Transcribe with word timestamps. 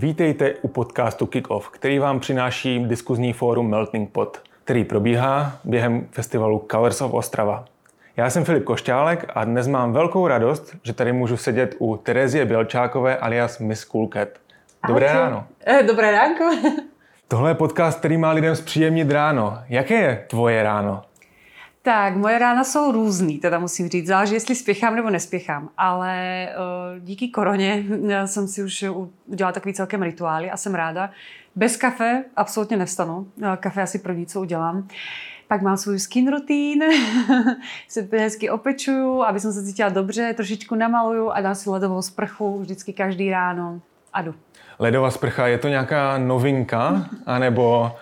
Vítejte 0.00 0.54
u 0.62 0.68
podcastu 0.68 1.26
Kick-Off, 1.26 1.70
který 1.70 1.98
vám 1.98 2.20
přináší 2.20 2.84
diskuzní 2.84 3.32
fórum 3.32 3.70
Melting 3.70 4.10
Pot, 4.10 4.42
který 4.64 4.84
probíhá 4.84 5.52
během 5.64 6.06
festivalu 6.10 6.66
Colors 6.70 7.00
of 7.00 7.14
Ostrava. 7.14 7.64
Já 8.16 8.30
jsem 8.30 8.44
Filip 8.44 8.64
Košťálek 8.64 9.24
a 9.34 9.44
dnes 9.44 9.68
mám 9.68 9.92
velkou 9.92 10.26
radost, 10.26 10.76
že 10.82 10.92
tady 10.92 11.12
můžu 11.12 11.36
sedět 11.36 11.74
u 11.78 11.96
Terezie 11.96 12.44
Bělčákové 12.44 13.16
alias 13.16 13.58
Miss 13.58 13.84
Cool 13.84 14.08
Cat. 14.12 14.28
Dobré 14.88 15.06
Ahojte. 15.08 15.24
ráno. 15.24 15.44
Eh, 15.66 15.82
Dobré 15.82 16.12
ránko. 16.12 16.44
Tohle 17.28 17.50
je 17.50 17.54
podcast, 17.54 17.98
který 17.98 18.16
má 18.16 18.30
lidem 18.32 18.56
zpříjemnit 18.56 19.10
ráno. 19.10 19.58
Jaké 19.68 19.94
je 19.94 20.24
tvoje 20.28 20.62
ráno? 20.62 21.02
Tak, 21.88 22.16
moje 22.16 22.38
rána 22.38 22.64
jsou 22.64 22.92
různý, 22.92 23.38
teda 23.38 23.58
musím 23.58 23.88
říct. 23.88 24.06
Záleží, 24.06 24.34
jestli 24.34 24.54
spěchám 24.54 24.96
nebo 24.96 25.10
nespěchám. 25.10 25.68
Ale 25.78 26.48
uh, 26.48 27.04
díky 27.04 27.28
koroně 27.28 27.84
jsem 28.24 28.48
si 28.48 28.62
už 28.62 28.84
udělala 29.26 29.52
takový 29.52 29.74
celkem 29.74 30.02
rituály 30.02 30.50
a 30.50 30.56
jsem 30.56 30.74
ráda. 30.74 31.10
Bez 31.56 31.76
kafe 31.76 32.24
absolutně 32.36 32.76
nevstanu. 32.76 33.26
Eh, 33.42 33.56
Kafe 33.56 33.82
asi 33.82 33.98
první, 33.98 34.26
co 34.26 34.40
udělám. 34.40 34.88
Pak 35.46 35.62
mám 35.62 35.76
svůj 35.76 35.98
skin 35.98 36.30
rutín, 36.30 36.84
se 37.88 38.08
hezky 38.12 38.50
opečuju, 38.50 39.22
aby 39.22 39.40
jsem 39.40 39.52
se 39.52 39.64
cítila 39.64 39.88
dobře, 39.88 40.34
trošičku 40.34 40.74
namaluju 40.74 41.30
a 41.30 41.40
dám 41.40 41.54
si 41.54 41.70
ledovou 41.70 42.02
sprchu 42.02 42.60
vždycky 42.60 42.92
každý 42.92 43.30
ráno 43.30 43.80
a 44.12 44.22
jdu. 44.22 44.34
Ledová 44.78 45.10
sprcha, 45.10 45.46
je 45.46 45.58
to 45.58 45.68
nějaká 45.68 46.18
novinka, 46.18 47.06
anebo 47.26 47.92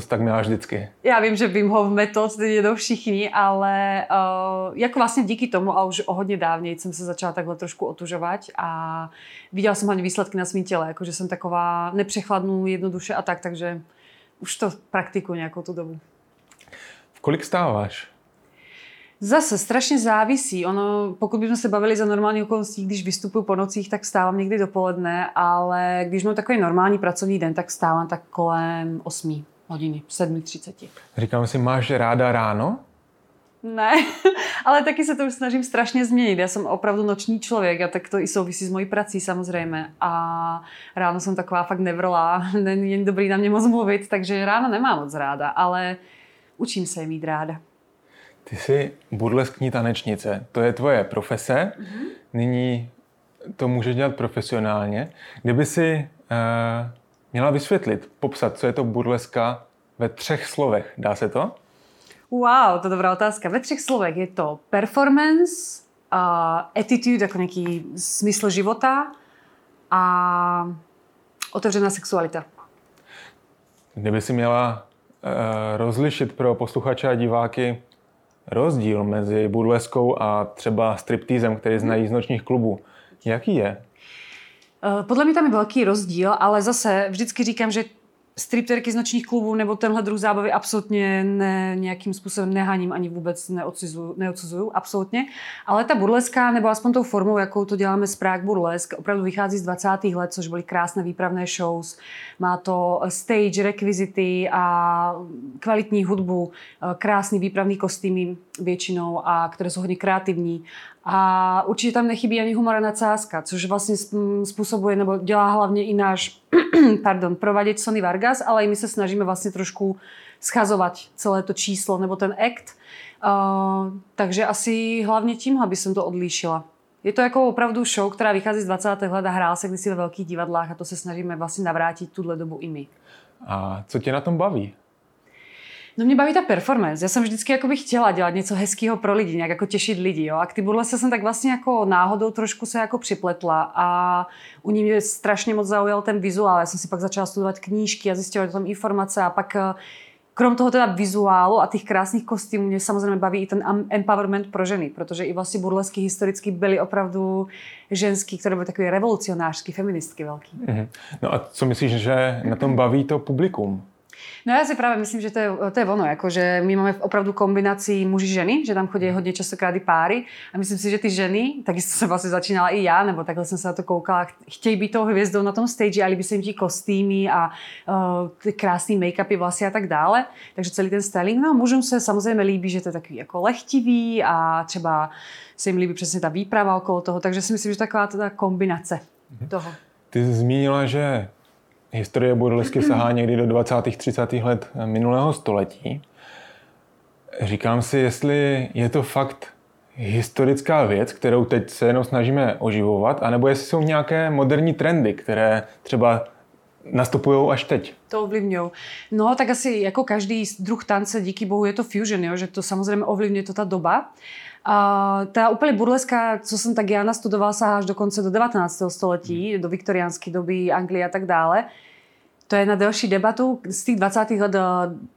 to 0.00 0.06
tak 0.06 0.20
měla 0.20 0.40
vždycky? 0.40 0.88
Já 1.02 1.20
vím, 1.20 1.36
že 1.36 1.48
Wim 1.48 1.68
Hof 1.68 1.92
metod 1.92 2.36
teď 2.36 2.50
jedou 2.50 2.74
všichni, 2.74 3.30
ale 3.30 4.06
uh, 4.10 4.78
jako 4.78 4.98
vlastně 4.98 5.22
díky 5.22 5.48
tomu 5.48 5.78
a 5.78 5.84
už 5.84 6.02
o 6.06 6.14
hodně 6.14 6.36
dávněji 6.36 6.78
jsem 6.78 6.92
se 6.92 7.04
začala 7.04 7.32
takhle 7.32 7.56
trošku 7.56 7.86
otužovat 7.86 8.40
a 8.58 9.10
viděla 9.52 9.74
jsem 9.74 9.88
hlavně 9.88 10.02
výsledky 10.02 10.38
na 10.38 10.44
svém 10.44 10.64
těle, 10.64 10.88
jako 10.88 11.04
že 11.04 11.12
jsem 11.12 11.28
taková 11.28 11.90
nepřechladnou 11.90 12.66
jednoduše 12.66 13.14
a 13.14 13.22
tak, 13.22 13.40
takže 13.40 13.80
už 14.40 14.56
to 14.56 14.70
praktikuji 14.90 15.36
nějakou 15.36 15.62
tu 15.62 15.72
dobu. 15.72 15.98
V 17.14 17.20
kolik 17.20 17.44
stáváš? 17.44 18.14
Zase 19.20 19.58
strašně 19.58 19.98
závisí. 19.98 20.66
Ono, 20.66 21.16
pokud 21.18 21.40
bychom 21.40 21.56
se 21.56 21.68
bavili 21.68 21.96
za 21.96 22.04
normální 22.04 22.42
okolností, 22.42 22.86
když 22.86 23.04
vystupuji 23.04 23.44
po 23.44 23.56
nocích, 23.56 23.90
tak 23.90 24.04
stávám 24.04 24.38
někdy 24.38 24.58
dopoledne, 24.58 25.30
ale 25.34 26.04
když 26.08 26.24
mám 26.24 26.34
takový 26.34 26.60
normální 26.60 26.98
pracovní 26.98 27.38
den, 27.38 27.54
tak 27.54 27.70
stávám 27.70 28.08
tak 28.08 28.22
kolem 28.30 29.00
8 29.04 29.44
hodiny, 29.66 30.02
7.30. 30.08 30.88
Říkám 31.16 31.46
si, 31.46 31.58
máš 31.58 31.90
ráda 31.90 32.32
ráno? 32.32 32.78
Ne, 33.62 33.92
ale 34.64 34.82
taky 34.82 35.04
se 35.04 35.16
to 35.16 35.24
už 35.24 35.32
snažím 35.34 35.64
strašně 35.64 36.04
změnit. 36.04 36.38
Já 36.38 36.48
jsem 36.48 36.66
opravdu 36.66 37.02
noční 37.02 37.40
člověk 37.40 37.80
a 37.80 37.88
tak 37.88 38.08
to 38.08 38.18
i 38.18 38.26
souvisí 38.26 38.66
s 38.66 38.70
mojí 38.70 38.86
prací 38.86 39.20
samozřejmě. 39.20 39.90
A 40.00 40.62
ráno 40.96 41.20
jsem 41.20 41.36
taková 41.36 41.62
fakt 41.62 41.78
nevrlá, 41.78 42.46
není 42.60 43.04
dobrý 43.04 43.28
na 43.28 43.36
mě 43.36 43.50
moc 43.50 43.66
mluvit, 43.66 44.08
takže 44.08 44.44
ráno 44.44 44.68
nemám 44.68 44.98
moc 44.98 45.14
ráda, 45.14 45.48
ale 45.48 45.96
učím 46.56 46.86
se 46.86 47.00
je 47.00 47.06
mít 47.06 47.24
ráda. 47.24 47.60
Ty 48.44 48.56
jsi 48.56 48.92
burleskní 49.12 49.70
tanečnice, 49.70 50.46
to 50.52 50.60
je 50.60 50.72
tvoje 50.72 51.04
profese. 51.04 51.72
Mm-hmm. 51.78 52.06
Nyní 52.32 52.90
to 53.56 53.68
můžeš 53.68 53.96
dělat 53.96 54.16
profesionálně. 54.16 55.12
Kdyby 55.42 55.66
si 55.66 56.08
uh, 56.30 56.90
měla 57.34 57.50
vysvětlit, 57.50 58.12
popsat, 58.20 58.58
co 58.58 58.66
je 58.66 58.72
to 58.72 58.84
burleska 58.84 59.66
ve 59.98 60.08
třech 60.08 60.46
slovech, 60.46 60.92
dá 60.98 61.14
se 61.14 61.28
to? 61.28 61.54
Wow, 62.30 62.80
to 62.80 62.86
je 62.86 62.90
dobrá 62.90 63.12
otázka. 63.12 63.48
Ve 63.48 63.60
třech 63.60 63.80
slovech 63.80 64.16
je 64.16 64.26
to 64.26 64.58
performance, 64.70 65.82
uh, 66.12 66.18
attitude, 66.80 67.24
jako 67.24 67.38
nějaký 67.38 67.86
smysl 67.96 68.50
života 68.50 69.12
a 69.90 70.68
otevřená 71.52 71.90
sexualita. 71.90 72.44
Kdyby 73.94 74.20
si 74.20 74.32
měla 74.32 74.86
uh, 75.22 75.30
rozlišit 75.76 76.32
pro 76.32 76.54
posluchače 76.54 77.08
a 77.08 77.14
diváky 77.14 77.82
rozdíl 78.46 79.04
mezi 79.04 79.48
burleskou 79.48 80.22
a 80.22 80.44
třeba 80.44 80.96
striptýzem, 80.96 81.56
který 81.56 81.78
znají 81.78 82.08
z 82.08 82.10
nočních 82.10 82.42
klubů, 82.42 82.80
jaký 83.24 83.54
je? 83.54 83.83
Podle 85.02 85.24
mě 85.24 85.34
tam 85.34 85.44
je 85.44 85.52
velký 85.52 85.84
rozdíl, 85.84 86.36
ale 86.40 86.62
zase 86.62 87.06
vždycky 87.10 87.44
říkám, 87.44 87.70
že 87.70 87.84
stripterky 88.36 88.92
z 88.92 88.94
nočních 88.94 89.26
klubů 89.26 89.54
nebo 89.54 89.76
tenhle 89.76 90.02
druh 90.02 90.18
zábavy 90.18 90.52
absolutně 90.52 91.24
ne, 91.24 91.76
nějakým 91.76 92.14
způsobem 92.14 92.54
nehaním 92.54 92.92
ani 92.92 93.08
vůbec 93.08 93.48
neodsuzuju, 94.16 94.70
absolutně. 94.74 95.26
Ale 95.66 95.84
ta 95.84 95.94
burleska, 95.94 96.50
nebo 96.50 96.68
aspoň 96.68 96.92
tou 96.92 97.02
formou, 97.02 97.38
jakou 97.38 97.64
to 97.64 97.76
děláme 97.76 98.06
z 98.06 98.16
Prague 98.16 98.46
Burlesk, 98.46 98.94
opravdu 98.98 99.24
vychází 99.24 99.58
z 99.58 99.62
20. 99.62 99.88
let, 100.14 100.32
což 100.32 100.48
byly 100.48 100.62
krásné 100.62 101.02
výpravné 101.02 101.46
shows. 101.46 101.98
Má 102.38 102.56
to 102.56 103.00
stage, 103.08 103.62
rekvizity 103.62 104.48
a 104.52 105.16
kvalitní 105.60 106.04
hudbu, 106.04 106.52
krásný 106.98 107.38
výpravný 107.38 107.76
kostýmy 107.76 108.36
většinou, 108.60 109.22
a 109.24 109.48
které 109.48 109.70
jsou 109.70 109.80
hodně 109.80 109.96
kreativní. 109.96 110.64
A 111.04 111.62
určitě 111.66 111.92
tam 111.92 112.06
nechybí 112.06 112.40
ani 112.40 112.54
humor 112.54 112.74
a 112.74 112.80
nadsázka, 112.80 113.42
což 113.42 113.64
vlastně 113.64 113.96
způsobuje 114.44 114.96
nebo 114.96 115.18
dělá 115.18 115.50
hlavně 115.52 115.84
i 115.84 115.94
náš 115.94 116.42
pardon, 117.02 117.36
provaděč 117.36 117.78
Sony 117.78 118.00
Vargas, 118.00 118.42
ale 118.46 118.64
i 118.64 118.68
my 118.68 118.76
se 118.76 118.88
snažíme 118.88 119.24
vlastně 119.24 119.50
trošku 119.50 119.96
schazovat 120.40 120.98
celé 121.14 121.42
to 121.42 121.52
číslo 121.52 121.98
nebo 121.98 122.16
ten 122.16 122.36
act. 122.46 122.76
Uh, 123.24 123.92
takže 124.14 124.46
asi 124.46 125.02
hlavně 125.06 125.36
tím, 125.36 125.62
aby 125.62 125.76
jsem 125.76 125.94
to 125.94 126.04
odlíšila. 126.04 126.64
Je 127.04 127.12
to 127.12 127.20
jako 127.20 127.48
opravdu 127.48 127.84
show, 127.84 128.12
která 128.12 128.32
vychází 128.32 128.60
z 128.60 128.64
20. 128.64 128.88
let 129.02 129.26
a 129.26 129.30
hrál 129.30 129.56
se 129.56 129.68
kdysi 129.68 129.90
ve 129.90 129.94
velkých 129.94 130.26
divadlách 130.26 130.70
a 130.70 130.74
to 130.74 130.84
se 130.84 130.96
snažíme 130.96 131.36
vlastně 131.36 131.64
navrátit 131.64 132.12
tuhle 132.12 132.36
dobu 132.36 132.58
i 132.60 132.68
my. 132.68 132.86
A 133.46 133.84
co 133.88 133.98
tě 133.98 134.12
na 134.12 134.20
tom 134.20 134.36
baví? 134.36 134.74
No 135.98 136.04
mě 136.04 136.16
baví 136.16 136.34
ta 136.34 136.42
performance. 136.42 137.04
Já 137.04 137.08
jsem 137.08 137.22
vždycky 137.22 137.52
jako 137.52 137.68
bych 137.68 137.80
chtěla 137.80 138.12
dělat 138.12 138.30
něco 138.30 138.54
hezkého 138.54 138.96
pro 138.96 139.14
lidi, 139.14 139.36
nějak 139.36 139.50
jako 139.50 139.66
těšit 139.66 139.98
lidi. 139.98 140.24
Jo? 140.24 140.36
A 140.36 140.46
k 140.46 140.52
ty 140.52 140.62
burlese 140.62 140.98
jsem 140.98 141.10
tak 141.10 141.22
vlastně 141.22 141.50
jako 141.50 141.84
náhodou 141.84 142.30
trošku 142.30 142.66
se 142.66 142.78
jako 142.78 142.98
připletla 142.98 143.72
a 143.74 144.26
u 144.62 144.70
ní 144.70 144.82
mě 144.82 145.00
strašně 145.00 145.54
moc 145.54 145.66
zaujal 145.66 146.02
ten 146.02 146.18
vizuál. 146.18 146.58
Já 146.58 146.66
jsem 146.66 146.80
si 146.80 146.88
pak 146.88 147.00
začala 147.00 147.26
studovat 147.26 147.58
knížky 147.58 148.10
a 148.10 148.14
zjistila 148.14 148.46
tam 148.46 148.66
informace 148.66 149.22
a 149.22 149.30
pak 149.30 149.56
eh, 149.56 149.74
krom 150.34 150.56
toho 150.56 150.70
teda 150.70 150.86
vizuálu 150.86 151.60
a 151.60 151.66
těch 151.66 151.84
krásných 151.84 152.24
kostýmů 152.24 152.66
mě 152.66 152.80
samozřejmě 152.80 153.16
baví 153.16 153.42
i 153.42 153.46
ten 153.46 153.86
empowerment 153.90 154.46
pro 154.46 154.64
ženy, 154.64 154.90
protože 154.90 155.24
i 155.24 155.32
vlastně 155.32 155.60
burlesky 155.60 156.00
historicky 156.00 156.50
byly 156.50 156.80
opravdu 156.80 157.46
ženský, 157.90 158.38
které 158.38 158.56
byly 158.56 158.66
takové 158.66 158.90
revolucionářský, 158.90 159.72
feministky 159.72 160.24
velký. 160.24 160.56
Mm-hmm. 160.66 160.88
No 161.22 161.34
a 161.34 161.38
co 161.38 161.66
myslíš, 161.66 161.92
že 161.92 162.42
na 162.44 162.56
tom 162.56 162.76
baví 162.76 163.04
to 163.04 163.18
publikum? 163.18 163.82
No 164.46 164.54
já 164.54 164.64
si 164.64 164.74
právě 164.74 164.98
myslím, 164.98 165.20
že 165.20 165.30
to 165.30 165.38
je, 165.38 165.50
to 165.72 165.80
je 165.80 165.86
ono, 165.86 166.06
jako, 166.06 166.30
že 166.30 166.62
my 166.64 166.76
máme 166.76 166.94
opravdu 166.94 167.32
kombinaci 167.32 168.04
muži 168.04 168.26
ženy, 168.26 168.66
že 168.66 168.74
tam 168.74 168.86
chodí 168.86 169.10
hodně 169.10 169.32
častokrát 169.32 169.76
i 169.76 169.80
páry 169.80 170.24
a 170.54 170.58
myslím 170.58 170.78
si, 170.78 170.90
že 170.90 170.98
ty 170.98 171.10
ženy, 171.10 171.54
takisto 171.66 171.98
jsem 171.98 172.08
vlastně 172.08 172.30
začínala 172.30 172.68
i 172.68 172.82
já, 172.82 173.04
nebo 173.04 173.24
takhle 173.24 173.44
jsem 173.44 173.58
se 173.58 173.68
na 173.68 173.74
to 173.74 173.82
koukala, 173.82 174.26
chtějí 174.50 174.76
být 174.76 174.88
tou 174.88 175.04
hvězdou 175.04 175.42
na 175.42 175.52
tom 175.52 175.68
stage 175.68 176.02
a 176.02 176.06
líbí 176.06 176.22
se 176.22 176.34
jim 176.34 176.42
ti 176.42 176.54
kostýmy 176.54 177.30
a 177.30 177.48
uh, 177.48 178.28
ty 178.42 178.52
krásný 178.52 178.98
make-upy 178.98 179.38
vlasy 179.38 179.66
a 179.66 179.70
tak 179.70 179.88
dále, 179.88 180.24
takže 180.54 180.70
celý 180.70 180.90
ten 180.90 181.02
styling, 181.02 181.42
no 181.42 181.54
mužům 181.54 181.82
se 181.82 182.00
samozřejmě 182.00 182.42
líbí, 182.42 182.68
že 182.68 182.80
to 182.80 182.88
je 182.88 182.92
takový 182.92 183.16
jako 183.16 183.40
lehtivý 183.40 184.24
a 184.24 184.64
třeba 184.64 185.10
se 185.56 185.68
jim 185.68 185.76
líbí 185.76 185.94
přesně 185.94 186.20
ta 186.20 186.28
výprava 186.28 186.76
okolo 186.76 187.00
toho, 187.00 187.20
takže 187.20 187.42
si 187.42 187.52
myslím, 187.52 187.72
že 187.72 187.78
taková 187.78 188.06
ta 188.06 188.30
kombinace 188.30 188.94
mm-hmm. 188.94 189.48
toho. 189.48 189.72
Ty 190.10 190.24
jsi 190.24 190.34
zmínila, 190.34 190.86
že 190.86 191.28
Historie 191.96 192.34
burlesky 192.34 192.82
sahá 192.82 193.12
někdy 193.12 193.36
do 193.36 193.46
20. 193.46 193.96
30. 193.96 194.32
let 194.32 194.68
minulého 194.84 195.32
století. 195.32 196.02
Říkám 197.40 197.82
si, 197.82 197.98
jestli 197.98 198.68
je 198.74 198.88
to 198.88 199.02
fakt 199.02 199.46
historická 199.94 200.84
věc, 200.84 201.12
kterou 201.12 201.44
teď 201.44 201.70
se 201.70 201.86
jenom 201.86 202.04
snažíme 202.04 202.56
oživovat, 202.58 203.22
anebo 203.22 203.48
jestli 203.48 203.66
jsou 203.66 203.82
nějaké 203.82 204.30
moderní 204.30 204.74
trendy, 204.74 205.14
které 205.14 205.62
třeba 205.82 206.24
nastupují 206.92 207.50
až 207.50 207.64
teď. 207.64 207.94
To 208.08 208.22
ovlivňují. 208.22 208.70
No, 209.10 209.34
tak 209.34 209.50
asi 209.50 209.70
jako 209.70 210.04
každý 210.04 210.44
druh 210.58 210.84
tance, 210.84 211.20
díky 211.20 211.46
bohu, 211.46 211.64
je 211.64 211.72
to 211.72 211.84
fusion, 211.84 212.24
jo? 212.24 212.36
že 212.36 212.46
to 212.46 212.62
samozřejmě 212.62 213.04
ovlivňuje 213.04 213.42
to 213.42 213.54
ta 213.54 213.64
doba. 213.64 214.10
A 214.64 215.20
ta 215.32 215.48
úplně 215.48 215.72
burleska, 215.72 216.38
co 216.38 216.58
jsem 216.58 216.74
tak 216.74 216.90
já 216.90 217.02
nastudoval, 217.02 217.52
sahá 217.52 217.78
až 217.78 217.84
dokonce 217.84 218.22
do 218.22 218.30
19. 218.30 218.82
století, 218.88 219.58
do 219.58 219.68
viktoriánské 219.68 220.30
doby, 220.30 220.72
Anglie 220.72 221.04
a 221.04 221.08
tak 221.08 221.26
dále. 221.26 221.64
To 222.48 222.56
je 222.56 222.66
na 222.66 222.74
delší 222.74 223.08
debatu. 223.08 223.60
Z 223.68 223.84
těch 223.84 223.96
20. 223.96 224.30
let 224.30 224.56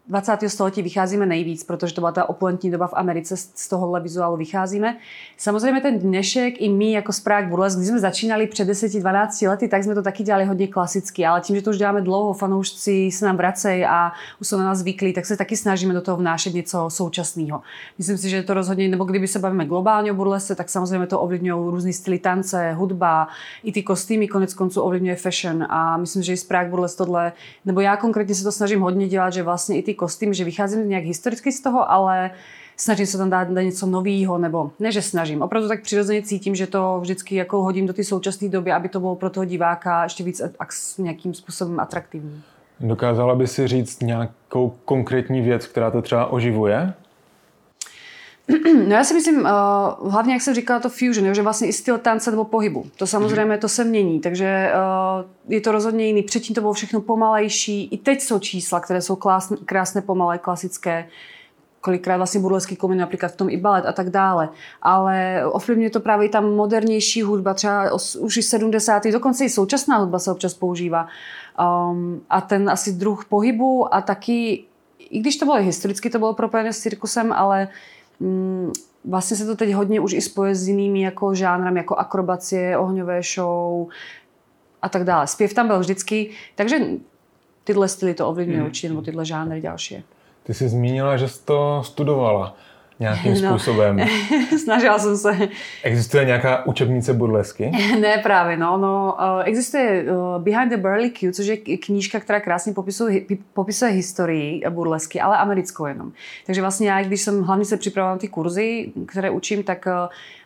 20. 0.10 0.38
století 0.48 0.82
vycházíme 0.82 1.26
nejvíc, 1.26 1.64
protože 1.64 1.94
to 1.94 2.02
byla 2.02 2.12
ta 2.12 2.30
opulentní 2.30 2.72
doba 2.72 2.88
v 2.88 2.94
Americe, 2.94 3.38
z 3.38 3.68
tohohle 3.70 4.00
vizuálu 4.00 4.38
vycházíme. 4.38 4.98
Samozřejmě 5.38 5.82
ten 5.82 6.00
dnešek 6.00 6.62
i 6.62 6.70
my 6.70 6.92
jako 6.92 7.14
Správek 7.14 7.50
Burlesk, 7.50 7.78
když 7.78 7.90
jsme 7.90 8.00
začínali 8.00 8.48
před 8.48 8.70
10-12 8.70 9.50
lety, 9.50 9.68
tak 9.68 9.84
jsme 9.84 9.96
to 9.96 10.02
taky 10.02 10.24
dělali 10.24 10.46
hodně 10.46 10.68
klasicky, 10.68 11.26
ale 11.26 11.42
tím, 11.42 11.56
že 11.56 11.62
to 11.62 11.70
už 11.70 11.78
děláme 11.78 12.02
dlouho, 12.02 12.34
fanoušci 12.34 13.10
se 13.12 13.26
nám 13.26 13.38
vracejí 13.38 13.86
a 13.86 14.12
už 14.42 14.48
jsou 14.48 14.58
na 14.58 14.64
nás 14.64 14.78
zvyklí, 14.78 15.14
tak 15.14 15.26
se 15.26 15.38
taky 15.38 15.58
snažíme 15.58 15.94
do 15.94 16.02
toho 16.02 16.18
vnášet 16.18 16.54
něco 16.54 16.90
současného. 16.90 17.62
Myslím 17.98 18.18
si, 18.18 18.30
že 18.30 18.44
to 18.44 18.54
rozhodně, 18.54 18.88
nebo 18.88 19.04
kdyby 19.04 19.28
se 19.28 19.40
bavíme 19.40 19.66
globálně 19.66 20.12
o 20.12 20.16
burlese, 20.16 20.56
tak 20.56 20.70
samozřejmě 20.70 21.08
to 21.08 21.20
ovlivňují 21.20 21.72
různé 21.72 21.94
styly 21.94 22.20
tance, 22.20 22.74
hudba, 22.74 23.28
i 23.64 23.72
ty 23.72 23.84
kostýmy 23.84 24.28
konec 24.28 24.54
konců 24.54 24.82
ovlivňuje 24.82 25.16
fashion 25.16 25.66
a 25.70 25.98
myslím, 25.98 26.24
že 26.24 26.34
i 26.34 26.38
Správek 26.38 26.70
Burlesk 26.70 26.98
tohle, 26.98 27.32
nebo 27.66 27.82
já 27.82 27.98
konkrétně 27.98 28.36
se 28.36 28.44
to 28.44 28.52
snažím 28.52 28.82
hodně 28.82 29.08
dělat, 29.08 29.30
že 29.30 29.44
vlastně 29.44 29.78
i 29.78 29.84
ty 29.84 29.97
kostým, 29.98 30.34
že 30.34 30.44
vycházím 30.44 30.90
nějak 30.90 31.04
historicky 31.04 31.52
z 31.52 31.62
toho, 31.62 31.92
ale 31.92 32.32
snažím 32.78 33.06
se 33.06 33.18
tam 33.18 33.30
dát, 33.30 33.50
něco 33.50 33.86
nového, 33.86 34.38
nebo 34.38 34.72
ne, 34.80 34.92
že 34.92 35.02
snažím. 35.02 35.42
Opravdu 35.42 35.68
tak 35.68 35.82
přirozeně 35.82 36.22
cítím, 36.22 36.56
že 36.56 36.68
to 36.68 37.00
vždycky 37.02 37.36
jako 37.36 37.64
hodím 37.64 37.88
do 37.88 37.94
té 37.94 38.04
současné 38.04 38.50
doby, 38.50 38.72
aby 38.72 38.90
to 38.90 39.00
bylo 39.00 39.16
pro 39.16 39.30
toho 39.30 39.46
diváka 39.46 40.04
ještě 40.04 40.24
víc 40.24 40.42
nějakým 40.98 41.34
způsobem 41.34 41.80
atraktivní. 41.80 42.42
Dokázala 42.80 43.36
by 43.36 43.48
si 43.48 43.68
říct 43.68 44.02
nějakou 44.02 44.74
konkrétní 44.86 45.42
věc, 45.42 45.68
která 45.68 45.92
to 45.92 46.02
třeba 46.02 46.26
oživuje? 46.26 46.94
No 48.88 48.96
já 48.96 49.04
si 49.04 49.14
myslím, 49.14 49.40
uh, 49.40 50.12
hlavně 50.12 50.34
jak 50.34 50.42
jsem 50.42 50.54
říkala, 50.54 50.80
to 50.80 50.90
fusion, 50.90 51.34
že 51.36 51.42
vlastně 51.42 51.68
i 51.68 51.74
styl 51.74 51.98
tance 51.98 52.32
nebo 52.32 52.44
pohybu. 52.44 52.86
To 52.96 53.08
samozřejmě 53.08 53.58
to 53.58 53.70
se 53.70 53.84
mění, 53.84 54.20
takže 54.20 54.72
uh, 54.74 55.54
je 55.54 55.62
to 55.62 55.72
rozhodně 55.72 56.06
jiný. 56.06 56.24
Předtím 56.24 56.56
to 56.56 56.62
bylo 56.62 56.74
všechno 56.74 57.02
pomalejší. 57.02 57.88
I 57.92 57.98
teď 57.98 58.22
jsou 58.22 58.40
čísla, 58.40 58.80
které 58.80 59.02
jsou 59.02 59.16
krásné, 59.16 59.58
krásné 59.66 60.02
pomalé, 60.02 60.38
klasické. 60.38 61.08
Kolikrát 61.82 62.18
vlastně 62.18 62.42
burlesky 62.42 62.76
kombinují 62.76 63.02
například 63.02 63.32
v 63.32 63.36
tom 63.36 63.50
i 63.50 63.58
balet 63.58 63.86
a 63.86 63.92
tak 63.92 64.10
dále. 64.10 64.50
Ale 64.82 65.42
ovlivňuje 65.46 65.90
to 65.90 66.00
právě 66.00 66.28
i 66.28 66.30
tam 66.30 66.56
modernější 66.56 67.22
hudba, 67.22 67.54
třeba 67.54 67.92
už 68.20 68.38
i 68.38 68.44
70. 68.44 69.04
Dokonce 69.04 69.46
i 69.46 69.50
současná 69.50 69.98
hudba 69.98 70.20
se 70.20 70.32
občas 70.32 70.54
používá. 70.54 71.08
Um, 71.92 72.22
a 72.30 72.42
ten 72.42 72.70
asi 72.70 72.94
druh 72.94 73.26
pohybu 73.26 73.96
a 73.96 74.02
taky, 74.02 74.64
i 75.00 75.20
když 75.20 75.38
to 75.38 75.46
bylo 75.46 75.58
historicky, 75.58 76.10
to 76.10 76.20
bylo 76.20 76.34
propojené 76.34 76.74
s 76.74 76.80
cirkusem, 76.80 77.34
ale 77.34 77.64
mm, 77.64 77.97
vlastně 79.06 79.38
se 79.38 79.46
to 79.46 79.56
teď 79.56 79.74
hodně 79.74 80.00
už 80.00 80.14
i 80.14 80.22
spoje 80.22 80.56
s 80.56 80.68
jinými 80.68 81.02
jako 81.02 81.36
žánrem, 81.36 81.78
jako 81.78 81.96
akrobacie, 81.96 82.78
ohňové 82.78 83.22
show 83.36 83.88
a 84.82 84.90
tak 84.90 85.04
dále. 85.04 85.28
Zpěv 85.28 85.54
tam 85.54 85.68
byl 85.68 85.80
vždycky, 85.80 86.30
takže 86.56 86.80
tyhle 87.64 87.88
styly 87.88 88.14
to 88.14 88.30
ovlivňují 88.30 88.60
mm. 88.60 88.66
určitě, 88.66 88.90
nebo 88.90 89.02
tyhle 89.02 89.26
žánry 89.26 89.62
další. 89.62 90.04
Ty 90.44 90.54
jsi 90.54 90.70
zmínila, 90.70 91.18
že 91.18 91.28
jsi 91.28 91.46
to 91.46 91.82
studovala 91.86 92.56
nějakým 93.00 93.34
no. 93.34 93.50
způsobem. 93.50 94.00
Snažila 94.64 95.00
jsem 95.00 95.18
se. 95.18 95.38
Existuje 95.84 96.26
nějaká 96.26 96.66
učebnice 96.66 97.14
burlesky? 97.14 97.72
ne, 98.00 98.18
právě, 98.18 98.58
no. 98.58 98.78
no 98.78 99.18
uh, 99.20 99.42
existuje 99.46 100.04
uh, 100.04 100.44
Behind 100.44 100.72
the 100.72 100.78
Burly 100.78 101.10
Q, 101.10 101.32
což 101.32 101.46
je 101.46 101.58
knížka, 101.58 102.20
která 102.20 102.40
krásně 102.40 102.74
popisuje, 102.74 103.22
popisuje 103.54 103.92
historii 103.92 104.62
burlesky, 104.70 105.22
ale 105.22 105.38
americkou 105.38 105.86
jenom. 105.86 106.12
Takže 106.46 106.62
vlastně 106.62 106.90
já, 106.90 107.04
když 107.04 107.22
jsem 107.22 107.44
hlavně 107.44 107.66
se 107.66 107.78
připravovala 107.78 108.16
na 108.16 108.20
ty 108.20 108.28
kurzy, 108.28 108.92
které 109.08 109.30
učím, 109.30 109.64
tak 109.64 109.88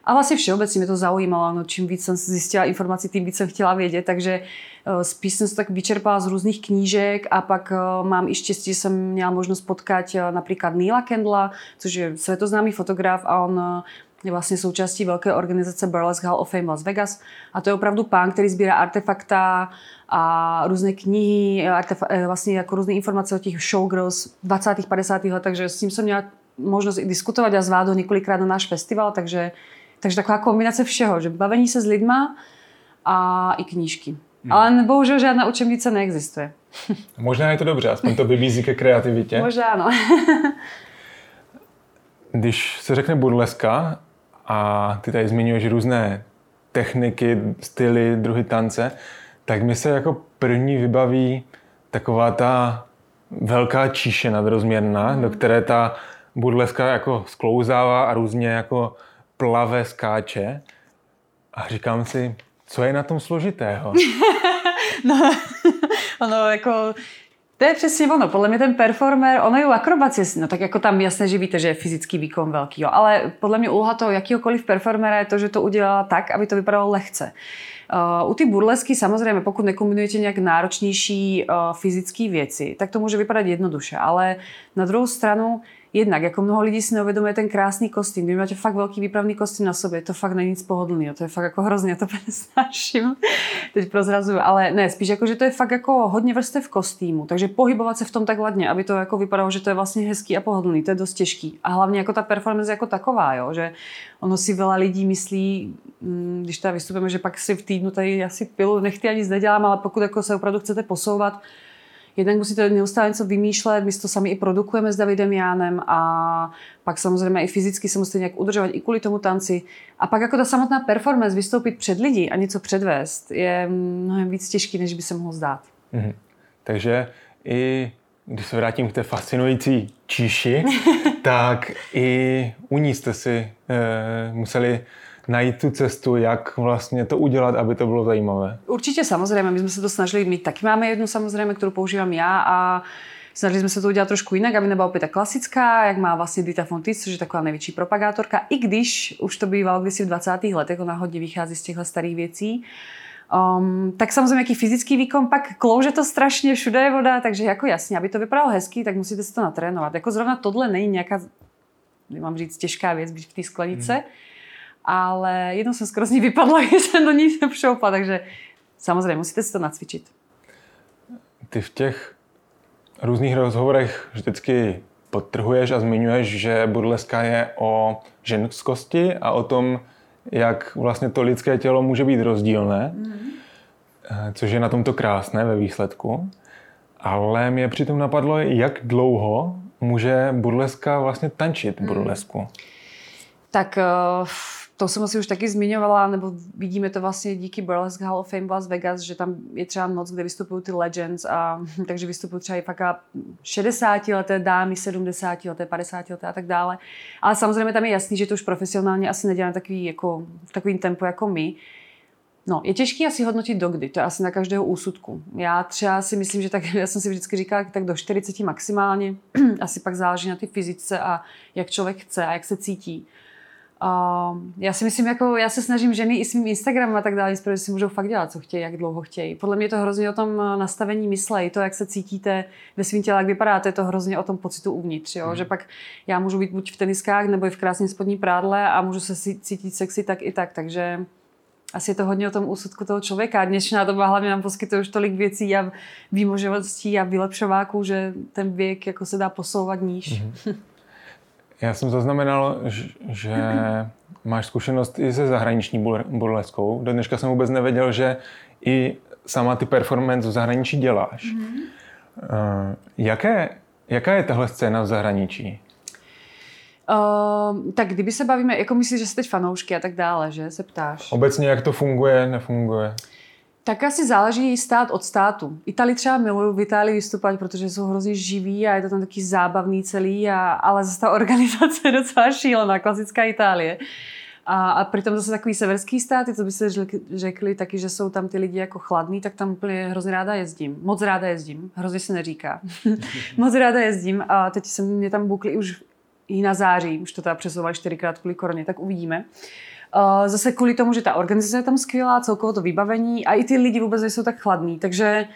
a 0.03 0.13
vlastně 0.13 0.38
všeobecně 0.38 0.80
mě 0.80 0.88
to 0.88 0.98
zaujímalo, 0.98 1.53
no, 1.53 1.63
čím 1.63 1.88
víc 1.88 2.06
jsem 2.06 2.15
zjistila 2.15 2.63
informací, 2.63 3.09
tím 3.09 3.25
víc 3.25 3.38
jsem 3.38 3.48
chtěla 3.48 3.74
vědět, 3.74 4.06
takže 4.06 4.42
uh, 4.88 5.01
spíš 5.01 5.33
jsem 5.33 5.48
se 5.48 5.56
tak 5.56 5.69
vyčerpala 5.69 6.19
z 6.19 6.27
různých 6.27 6.62
knížek 6.62 7.27
a 7.31 7.42
pak 7.42 7.71
uh, 7.71 8.07
mám 8.07 8.27
i 8.27 8.36
štěstí, 8.36 8.74
že 8.74 8.80
jsem 8.80 9.12
měla 9.12 9.31
možnost 9.31 9.62
potkat 9.62 10.06
uh, 10.15 10.36
například 10.36 10.75
Neila 10.75 11.01
Kendla, 11.01 11.51
což 11.77 11.94
je 11.94 12.18
světoznámý 12.18 12.71
fotograf 12.71 13.21
a 13.25 13.45
on 13.45 13.83
je 14.24 14.31
vlastně 14.31 14.57
součástí 14.57 15.06
velké 15.06 15.33
organizace 15.33 15.88
Burlesque 15.88 16.27
Hall 16.27 16.42
of 16.42 16.50
Fame 16.51 16.68
Las 16.68 16.83
Vegas. 16.83 17.21
A 17.53 17.62
to 17.62 17.69
je 17.69 17.74
opravdu 17.74 18.03
pán, 18.03 18.31
který 18.31 18.50
sbírá 18.50 18.75
artefakta 18.75 19.69
a 20.09 20.63
různé 20.68 20.94
knihy, 20.94 21.69
artef- 21.69 22.27
vlastně 22.27 22.57
jako 22.57 22.75
různé 22.75 22.94
informace 22.94 23.36
o 23.36 23.39
těch 23.39 23.62
showgirls 23.62 24.36
20. 24.44 24.86
50. 24.86 25.24
let, 25.24 25.44
takže 25.44 25.69
s 25.69 25.80
tím 25.80 25.92
jsem 25.92 26.06
měla 26.06 26.24
možnost 26.57 26.98
i 26.98 27.06
diskutovat 27.06 27.53
a 27.53 27.62
zvát 27.62 27.88
ho 27.88 27.94
několikrát 27.94 28.38
na 28.38 28.45
náš 28.45 28.68
festival, 28.68 29.12
takže 29.12 29.51
takže 30.01 30.15
taková 30.15 30.38
kombinace 30.38 30.83
všeho, 30.83 31.19
že 31.19 31.30
bavení 31.30 31.68
se 31.68 31.81
s 31.81 31.86
lidma 31.86 32.36
a 33.06 33.53
i 33.57 33.63
knížky. 33.63 34.18
Hmm. 34.44 34.51
Ale 34.51 34.83
bohužel 34.83 35.19
žádná 35.19 35.45
učebnice 35.48 35.92
neexistuje. 35.92 36.53
Možná 37.18 37.51
je 37.51 37.57
to 37.57 37.63
dobře, 37.63 37.89
aspoň 37.89 38.15
to 38.15 38.25
vybízí 38.25 38.63
ke 38.63 38.75
kreativitě. 38.75 39.39
Možná 39.42 39.65
ano. 39.65 39.89
Když 42.31 42.81
se 42.81 42.95
řekne 42.95 43.15
burleska 43.15 44.00
a 44.48 45.00
ty 45.01 45.12
tady 45.12 45.27
zmiňuješ 45.27 45.68
různé 45.68 46.24
techniky, 46.71 47.38
styly, 47.59 48.15
druhy 48.15 48.44
tance, 48.44 48.92
tak 49.45 49.63
mi 49.63 49.75
se 49.75 49.89
jako 49.89 50.21
první 50.39 50.77
vybaví 50.77 51.44
taková 51.92 52.31
ta 52.31 52.86
velká 53.42 53.88
číše 53.88 54.31
nadrozměrná, 54.31 55.15
do 55.15 55.30
které 55.30 55.62
ta 55.62 55.95
burleska 56.36 56.88
jako 56.88 57.24
sklouzává 57.27 58.03
a 58.03 58.13
různě 58.13 58.48
jako 58.48 58.95
plave, 59.41 59.85
skáče 59.85 60.61
a 61.53 61.67
říkám 61.67 62.05
si, 62.05 62.35
co 62.65 62.83
je 62.83 62.93
na 62.93 63.03
tom 63.03 63.19
složitého? 63.19 63.93
no, 65.05 65.31
ono 66.21 66.35
jako 66.35 66.93
to 67.57 67.65
je 67.65 67.73
přesně 67.73 68.11
ono. 68.11 68.27
Podle 68.27 68.47
mě 68.47 68.59
ten 68.59 68.73
performer, 68.73 69.41
ono 69.43 69.57
je 69.57 69.65
u 69.65 69.69
akrobacie, 69.69 70.25
no 70.38 70.47
tak 70.47 70.59
jako 70.59 70.79
tam 70.79 71.01
jasně, 71.01 71.27
že 71.27 71.38
víte, 71.38 71.59
že 71.59 71.67
je 71.67 71.73
fyzický 71.73 72.17
výkon 72.17 72.51
velký, 72.51 72.81
jo. 72.81 72.89
ale 72.91 73.31
podle 73.39 73.57
mě 73.57 73.69
úloha 73.69 73.93
toho 73.93 74.11
jakýhokoliv 74.11 74.65
performera 74.65 75.19
je 75.19 75.25
to, 75.25 75.38
že 75.38 75.49
to 75.49 75.61
udělá 75.61 76.03
tak, 76.03 76.31
aby 76.31 76.47
to 76.47 76.55
vypadalo 76.55 76.89
lehce. 76.89 77.31
Uh, 78.23 78.31
u 78.31 78.33
ty 78.33 78.45
burlesky 78.45 78.95
samozřejmě, 78.95 79.41
pokud 79.41 79.65
nekombinujete 79.65 80.17
nějak 80.17 80.38
náročnější 80.38 81.45
uh, 81.45 81.55
fyzické 81.73 82.29
věci, 82.29 82.75
tak 82.79 82.89
to 82.89 82.99
může 82.99 83.17
vypadat 83.17 83.45
jednoduše, 83.45 83.97
ale 83.97 84.35
na 84.75 84.85
druhou 84.85 85.07
stranu 85.07 85.61
jednak, 85.93 86.21
jako 86.21 86.41
mnoho 86.41 86.61
lidí 86.61 86.81
si 86.81 86.95
neuvědomuje 86.95 87.33
ten 87.33 87.49
krásný 87.49 87.89
kostým. 87.89 88.25
Když 88.25 88.38
máte 88.38 88.55
fakt 88.55 88.75
velký 88.75 89.01
výpravný 89.01 89.35
kostým 89.35 89.65
na 89.65 89.73
sobě, 89.73 90.01
to 90.01 90.13
fakt 90.13 90.33
není 90.33 90.49
nic 90.49 90.63
pohodlného, 90.63 91.15
to 91.15 91.23
je 91.23 91.27
fakt 91.27 91.43
jako 91.43 91.61
hrozně, 91.61 91.95
to 91.95 92.05
nesnáším. 92.27 93.15
Teď 93.73 93.91
prozrazuju, 93.91 94.39
ale 94.41 94.71
ne, 94.71 94.89
spíš 94.89 95.07
jako, 95.07 95.25
že 95.25 95.35
to 95.35 95.43
je 95.43 95.51
fakt 95.51 95.71
jako 95.71 96.09
hodně 96.09 96.33
vrstev 96.33 96.69
kostýmu, 96.69 97.25
takže 97.25 97.47
pohybovat 97.47 97.97
se 97.97 98.05
v 98.05 98.11
tom 98.11 98.25
tak 98.25 98.39
ladně, 98.39 98.69
aby 98.69 98.83
to 98.83 98.93
jako 98.93 99.17
vypadalo, 99.17 99.51
že 99.51 99.59
to 99.59 99.69
je 99.69 99.73
vlastně 99.73 100.07
hezký 100.07 100.38
a 100.38 100.41
pohodlný, 100.41 100.83
to 100.83 100.91
je 100.91 100.95
dost 100.95 101.13
těžký. 101.13 101.59
A 101.63 101.69
hlavně 101.73 101.99
jako 101.99 102.13
ta 102.13 102.21
performance 102.21 102.71
jako 102.71 102.85
taková, 102.85 103.35
jo, 103.35 103.53
že 103.53 103.73
ono 104.21 104.38
si 104.38 104.53
veľa 104.53 104.77
lidí 104.77 105.05
myslí, 105.05 105.73
mm, 106.01 106.41
když 106.43 106.57
tady 106.57 106.73
vystupujeme, 106.73 107.09
že 107.09 107.19
pak 107.19 107.39
si 107.39 107.55
v 107.55 107.61
týdnu 107.61 107.91
tady 107.91 108.23
asi 108.23 108.45
pilu 108.45 108.79
nechty 108.79 109.09
ani 109.09 109.25
nedělám, 109.27 109.65
ale 109.65 109.77
pokud 109.77 110.01
jako 110.01 110.23
se 110.23 110.35
opravdu 110.35 110.59
chcete 110.59 110.83
posouvat, 110.83 111.41
jednak 112.17 112.37
musíte 112.37 112.69
neustále 112.69 113.07
něco 113.07 113.25
vymýšlet, 113.25 113.83
my 113.83 113.91
to 113.91 114.07
sami 114.07 114.29
i 114.29 114.35
produkujeme 114.35 114.93
s 114.93 114.95
Davidem 114.95 115.33
Jánem 115.33 115.79
a 115.87 116.51
pak 116.83 116.97
samozřejmě 116.97 117.43
i 117.43 117.47
fyzicky 117.47 117.89
se 117.89 117.99
musíte 117.99 118.17
nějak 118.17 118.39
udržovat 118.39 118.69
i 118.73 118.81
kvůli 118.81 118.99
tomu 118.99 119.19
tanci. 119.19 119.61
A 120.00 120.07
pak 120.07 120.21
jako 120.21 120.38
ta 120.38 120.45
samotná 120.45 120.79
performance, 120.79 121.36
vystoupit 121.36 121.77
před 121.77 122.00
lidi 122.00 122.29
a 122.29 122.36
něco 122.36 122.59
předvést, 122.59 123.31
je 123.31 123.67
mnohem 123.69 124.29
víc 124.29 124.50
těžký, 124.50 124.77
než 124.77 124.93
by 124.93 125.01
se 125.01 125.13
mohlo 125.13 125.33
zdát. 125.33 125.63
Mm-hmm. 125.93 126.13
Takže 126.63 127.07
i 127.45 127.91
když 128.25 128.45
se 128.45 128.55
vrátím 128.55 128.89
k 128.89 128.93
té 128.93 129.03
fascinující 129.03 129.93
číši, 130.05 130.63
tak 131.21 131.71
i 131.93 132.53
u 132.69 132.77
ní 132.77 132.95
jste 132.95 133.13
si 133.13 133.51
e, 133.69 134.33
museli 134.33 134.86
najít 135.31 135.61
tu 135.61 135.71
cestu, 135.71 136.15
jak 136.15 136.57
vlastně 136.57 137.05
to 137.05 137.17
udělat, 137.17 137.55
aby 137.55 137.75
to 137.75 137.88
bylo 137.88 138.03
zajímavé. 138.03 138.59
Určitě 138.67 139.03
samozřejmě, 139.03 139.51
my 139.51 139.59
jsme 139.59 139.69
se 139.69 139.81
to 139.81 139.89
snažili, 139.89 140.25
my 140.25 140.38
taky 140.38 140.65
máme 140.65 140.88
jednu 140.88 141.07
samozřejmě, 141.07 141.53
kterou 141.53 141.71
používám 141.71 142.13
já 142.13 142.43
a 142.47 142.83
Snažili 143.33 143.59
jsme 143.59 143.69
se 143.69 143.81
to 143.81 143.88
udělat 143.88 144.07
trošku 144.07 144.35
jinak, 144.35 144.55
aby 144.55 144.67
nebyla 144.67 144.88
opět 144.88 145.00
ta 145.00 145.07
klasická, 145.07 145.85
jak 145.85 145.97
má 145.97 146.15
vlastně 146.15 146.43
Dita 146.43 146.63
Fontis, 146.63 147.03
což 147.03 147.11
je 147.13 147.19
taková 147.19 147.43
největší 147.43 147.71
propagátorka, 147.71 148.45
i 148.50 148.57
když 148.57 149.15
už 149.21 149.38
to 149.38 149.47
bývalo 149.47 149.81
kdysi 149.81 150.05
v 150.05 150.07
20. 150.07 150.43
letech, 150.43 150.79
ona 150.79 150.93
hodně 150.93 151.19
vychází 151.19 151.55
z 151.55 151.61
těchto 151.63 151.85
starých 151.85 152.15
věcí. 152.15 152.63
Um, 153.57 153.93
tak 153.97 154.11
samozřejmě 154.11 154.35
jaký 154.35 154.55
fyzický 154.55 154.97
výkon, 154.97 155.27
pak 155.27 155.57
klouže 155.57 155.91
to 155.91 156.03
strašně, 156.03 156.55
všude 156.55 156.79
je 156.79 156.91
voda, 156.91 157.21
takže 157.21 157.43
jako 157.43 157.65
jasně, 157.65 157.97
aby 157.97 158.09
to 158.09 158.19
vypadalo 158.19 158.50
hezky, 158.50 158.83
tak 158.83 158.95
musíte 158.95 159.23
se 159.23 159.33
to 159.33 159.41
natrénovat. 159.41 159.93
Jako 159.93 160.11
zrovna 160.11 160.35
tohle 160.35 160.67
není 160.67 160.88
nějaká, 160.88 161.21
nemám 162.09 162.38
říct, 162.38 162.57
těžká 162.57 162.93
věc 162.93 163.11
být 163.11 163.25
v 163.25 163.33
té 163.33 163.43
sklenice, 163.43 163.93
hmm 163.93 164.03
ale 164.85 165.51
jednou 165.55 165.73
jsem 165.73 165.88
skoro 165.88 166.05
z 166.05 166.11
ní 166.11 166.19
vypadla, 166.19 166.61
když 166.67 166.81
jsem 166.81 167.05
do 167.05 167.11
ní 167.11 167.29
šoupla, 167.53 167.91
takže 167.91 168.19
samozřejmě 168.77 169.15
musíte 169.15 169.43
si 169.43 169.53
to 169.53 169.59
nacvičit. 169.59 170.11
Ty 171.50 171.61
v 171.61 171.69
těch 171.69 172.15
různých 173.01 173.35
rozhovorech 173.35 174.09
vždycky 174.13 174.83
podtrhuješ 175.09 175.71
a 175.71 175.79
zmiňuješ, 175.79 176.27
že 176.27 176.67
burleska 176.67 177.21
je 177.21 177.50
o 177.57 178.01
ženskosti 178.23 179.13
a 179.13 179.31
o 179.31 179.43
tom, 179.43 179.79
jak 180.31 180.75
vlastně 180.75 181.09
to 181.09 181.21
lidské 181.21 181.57
tělo 181.57 181.81
může 181.81 182.05
být 182.05 182.21
rozdílné, 182.21 182.93
mm-hmm. 182.95 184.31
což 184.33 184.51
je 184.51 184.59
na 184.59 184.69
tomto 184.69 184.93
krásné 184.93 185.45
ve 185.45 185.55
výsledku. 185.55 186.29
Ale 187.00 187.51
mě 187.51 187.67
přitom 187.67 188.00
napadlo, 188.00 188.39
jak 188.39 188.79
dlouho 188.83 189.55
může 189.81 190.29
burleska 190.31 191.00
vlastně 191.00 191.29
tančit 191.29 191.79
hmm. 191.79 191.88
burlesku. 191.88 192.47
Tak 193.51 193.77
uh 194.21 194.27
to 194.81 194.88
jsem 194.88 195.03
asi 195.03 195.19
už 195.19 195.27
taky 195.27 195.50
zmiňovala, 195.50 196.07
nebo 196.07 196.33
vidíme 196.57 196.89
to 196.89 197.01
vlastně 197.01 197.35
díky 197.35 197.61
Burlesque 197.61 198.05
Hall 198.05 198.17
of 198.17 198.29
Fame 198.29 198.47
v 198.47 198.51
Las 198.51 198.67
Vegas, 198.67 199.01
že 199.01 199.15
tam 199.15 199.35
je 199.53 199.65
třeba 199.65 199.88
noc, 199.88 200.11
kde 200.11 200.23
vystupují 200.23 200.63
ty 200.63 200.71
legends 200.71 201.25
a 201.25 201.61
takže 201.88 202.07
vystupují 202.07 202.41
třeba 202.41 202.57
i 202.57 202.61
fakt 202.61 202.81
60 203.43 204.07
leté 204.07 204.39
dámy, 204.39 204.75
70 204.75 205.45
leté, 205.45 205.65
50 205.65 206.09
leté 206.09 206.27
a 206.27 206.33
tak 206.33 206.45
dále. 206.45 206.77
Ale 207.21 207.35
samozřejmě 207.35 207.73
tam 207.73 207.85
je 207.85 207.91
jasný, 207.91 208.17
že 208.17 208.25
to 208.25 208.33
už 208.33 208.41
profesionálně 208.41 209.09
asi 209.09 209.27
neděláme 209.27 209.53
takový, 209.53 209.83
jako, 209.85 210.27
v 210.45 210.51
takovým 210.51 210.77
tempu 210.77 211.05
jako 211.05 211.29
my. 211.29 211.55
No, 212.47 212.61
je 212.65 212.73
těžké 212.73 213.07
asi 213.07 213.23
hodnotit 213.23 213.57
dokdy, 213.57 213.89
to 213.89 214.00
je 214.00 214.03
asi 214.03 214.23
na 214.23 214.31
každého 214.31 214.65
úsudku. 214.65 215.23
Já 215.35 215.63
třeba 215.63 216.01
si 216.01 216.15
myslím, 216.15 216.41
že 216.41 216.50
tak, 216.50 216.63
já 216.73 216.88
jsem 216.88 217.01
si 217.01 217.09
vždycky 217.09 217.38
říkala, 217.38 217.63
tak 217.63 217.85
do 217.85 217.95
40 217.95 218.39
maximálně, 218.39 219.15
asi 219.61 219.79
pak 219.79 219.95
záleží 219.95 220.29
na 220.29 220.35
ty 220.35 220.47
fyzice 220.47 221.00
a 221.00 221.21
jak 221.55 221.69
člověk 221.69 221.97
chce 221.97 222.25
a 222.25 222.33
jak 222.33 222.45
se 222.45 222.57
cítí. 222.57 223.07
Já 224.57 224.73
si 224.73 224.85
myslím, 224.85 225.07
jako 225.07 225.38
já 225.38 225.50
se 225.50 225.61
snažím 225.61 225.93
ženy 225.93 226.19
i 226.19 226.25
svým 226.25 226.47
Instagramem 226.47 226.95
a 226.95 227.01
tak 227.01 227.15
dále, 227.15 227.35
že 227.35 227.57
si 227.57 227.71
můžou 227.71 227.88
fakt 227.88 228.07
dělat, 228.07 228.31
co 228.31 228.39
chtějí, 228.39 228.63
jak 228.63 228.77
dlouho 228.77 229.01
chtějí. 229.01 229.35
Podle 229.35 229.55
mě 229.55 229.65
je 229.65 229.69
to 229.69 229.77
hrozně 229.77 230.09
o 230.09 230.13
tom 230.13 230.29
eh, 230.29 230.57
nastavení 230.57 231.07
mysle, 231.07 231.50
to, 231.50 231.59
jak 231.59 231.73
se 231.73 231.85
cítíte 231.85 232.45
ve 232.77 232.83
svém 232.83 233.03
těle, 233.03 233.17
jak 233.17 233.27
vypadáte, 233.27 233.69
je 233.69 233.73
to 233.73 233.83
hrozně 233.83 234.19
o 234.19 234.23
tom 234.23 234.38
pocitu 234.38 234.71
uvnitř. 234.71 235.15
Jo? 235.15 235.29
Mm. 235.29 235.35
Že 235.35 235.45
pak 235.45 235.65
já 236.07 236.19
můžu 236.19 236.39
být 236.39 236.51
buď 236.51 236.71
v 236.71 236.77
teniskách, 236.77 237.27
nebo 237.27 237.45
i 237.45 237.50
v 237.50 237.57
krásně 237.57 237.88
spodní 237.88 238.17
prádle 238.17 238.69
a 238.69 238.81
můžu 238.81 239.00
se 239.00 239.15
cítit 239.15 239.75
sexy 239.75 240.03
tak 240.03 240.21
i 240.21 240.31
tak. 240.31 240.51
Takže 240.53 241.05
asi 241.73 241.91
je 241.91 241.95
to 241.95 242.05
hodně 242.05 242.27
o 242.27 242.31
tom 242.31 242.50
úsudku 242.50 242.85
toho 242.85 243.01
člověka. 243.01 243.45
Dnešná 243.45 243.83
doba 243.83 244.07
hlavně 244.07 244.29
nám 244.29 244.41
poskytuje 244.41 244.81
už 244.81 244.88
tolik 244.88 245.13
věcí 245.13 245.55
a 245.55 245.71
výmožností 246.11 247.00
a 247.00 247.03
vylepšováků, 247.03 247.83
že 247.83 248.13
ten 248.33 248.53
věk 248.53 248.88
jako 248.88 249.05
se 249.05 249.17
dá 249.17 249.29
posouvat 249.29 249.81
níž. 249.81 250.23
Mm-hmm. 250.23 250.55
Já 251.62 251.74
jsem 251.74 251.89
zaznamenal, 251.89 252.60
že 253.10 253.36
máš 254.24 254.46
zkušenost 254.46 255.00
i 255.00 255.13
se 255.13 255.27
zahraniční 255.27 255.86
burleskou. 256.06 256.84
Do 256.84 256.91
dneška 256.91 257.18
jsem 257.18 257.30
vůbec 257.30 257.50
nevěděl, 257.50 257.91
že 257.91 258.18
i 258.65 258.98
sama 259.25 259.56
ty 259.56 259.65
performance 259.65 260.27
v 260.27 260.32
zahraničí 260.32 260.77
děláš. 260.77 261.25
Mm-hmm. 261.25 262.75
Jaké, 262.98 263.50
jaká 263.89 264.13
je 264.13 264.24
tahle 264.24 264.48
scéna 264.48 264.82
v 264.82 264.86
zahraničí? 264.86 265.60
Uh, 266.89 267.72
tak 267.72 267.88
kdyby 267.88 268.12
se 268.12 268.25
bavíme, 268.25 268.58
jako 268.58 268.75
myslíš, 268.75 269.00
že 269.00 269.08
jsi 269.08 269.15
teď 269.15 269.30
fanoušky 269.30 269.75
a 269.75 269.80
tak 269.80 269.96
dále, 269.96 270.32
že 270.32 270.51
se 270.51 270.63
ptáš? 270.63 271.12
Obecně, 271.12 271.50
jak 271.50 271.62
to 271.62 271.72
funguje, 271.72 272.27
nefunguje? 272.27 272.96
Tak 273.63 273.84
asi 273.84 274.08
záleží 274.08 274.58
stát 274.58 274.91
od 274.91 275.03
státu. 275.03 275.60
Itálii 275.65 275.96
třeba 275.96 276.18
miluju 276.18 276.53
v 276.53 276.60
Itálii 276.60 276.96
vystupovat, 276.96 277.39
protože 277.39 277.70
jsou 277.70 277.86
hrozně 277.86 278.15
živí 278.15 278.68
a 278.68 278.75
je 278.75 278.82
to 278.82 278.89
tam 278.89 279.00
taky 279.00 279.24
zábavný 279.24 279.84
celý, 279.84 280.30
a, 280.30 280.51
ale 280.51 280.84
zase 280.84 281.00
ta 281.00 281.12
organizace 281.12 281.88
je 281.88 281.91
docela 281.91 282.32
šílená, 282.32 282.80
klasická 282.80 283.24
Itálie. 283.24 283.77
A, 284.46 284.72
a 284.72 284.86
přitom 284.86 285.15
zase 285.15 285.32
takový 285.32 285.53
severský 285.53 286.00
státy, 286.00 286.36
co 286.36 286.44
by 286.44 286.51
se 286.51 286.70
řekli 287.13 287.56
taky, 287.56 287.77
že 287.77 287.89
jsou 287.89 288.10
tam 288.10 288.27
ty 288.27 288.38
lidi 288.38 288.58
jako 288.58 288.80
chladní, 288.80 289.22
tak 289.22 289.34
tam 289.34 289.51
úplně 289.51 289.88
hrozně 289.88 290.12
ráda 290.12 290.34
jezdím. 290.34 290.77
Moc 290.82 291.01
ráda 291.01 291.27
jezdím, 291.27 291.72
hrozně 291.75 292.00
se 292.00 292.13
neříká. 292.13 292.62
Moc 293.38 293.56
ráda 293.56 293.80
jezdím 293.80 294.24
a 294.30 294.50
teď 294.50 294.65
se 294.65 294.82
mě 294.82 295.10
tam 295.10 295.27
bukli 295.27 295.58
už 295.58 295.84
i 296.27 296.41
na 296.41 296.53
září, 296.53 297.00
už 297.00 297.12
to 297.12 297.22
teda 297.22 297.36
přesouvali 297.36 297.75
čtyřikrát 297.75 298.20
kvůli 298.20 298.36
koroně, 298.36 298.65
tak 298.65 298.80
uvidíme. 298.80 299.18
Uh, 299.20 299.25
zase 300.25 300.51
kvůli 300.51 300.74
tomu, 300.74 300.93
že 300.93 301.01
ta 301.01 301.13
organizace 301.13 301.57
je 301.57 301.63
tam 301.63 301.77
skvělá, 301.77 302.19
celkovo 302.19 302.53
to 302.53 302.62
vybavení 302.62 303.25
a 303.25 303.33
i 303.33 303.43
ty 303.43 303.57
lidi 303.57 303.79
vůbec 303.79 304.01
nejsou 304.01 304.24
tak 304.24 304.39
chladní. 304.39 304.79
Takže 304.79 305.27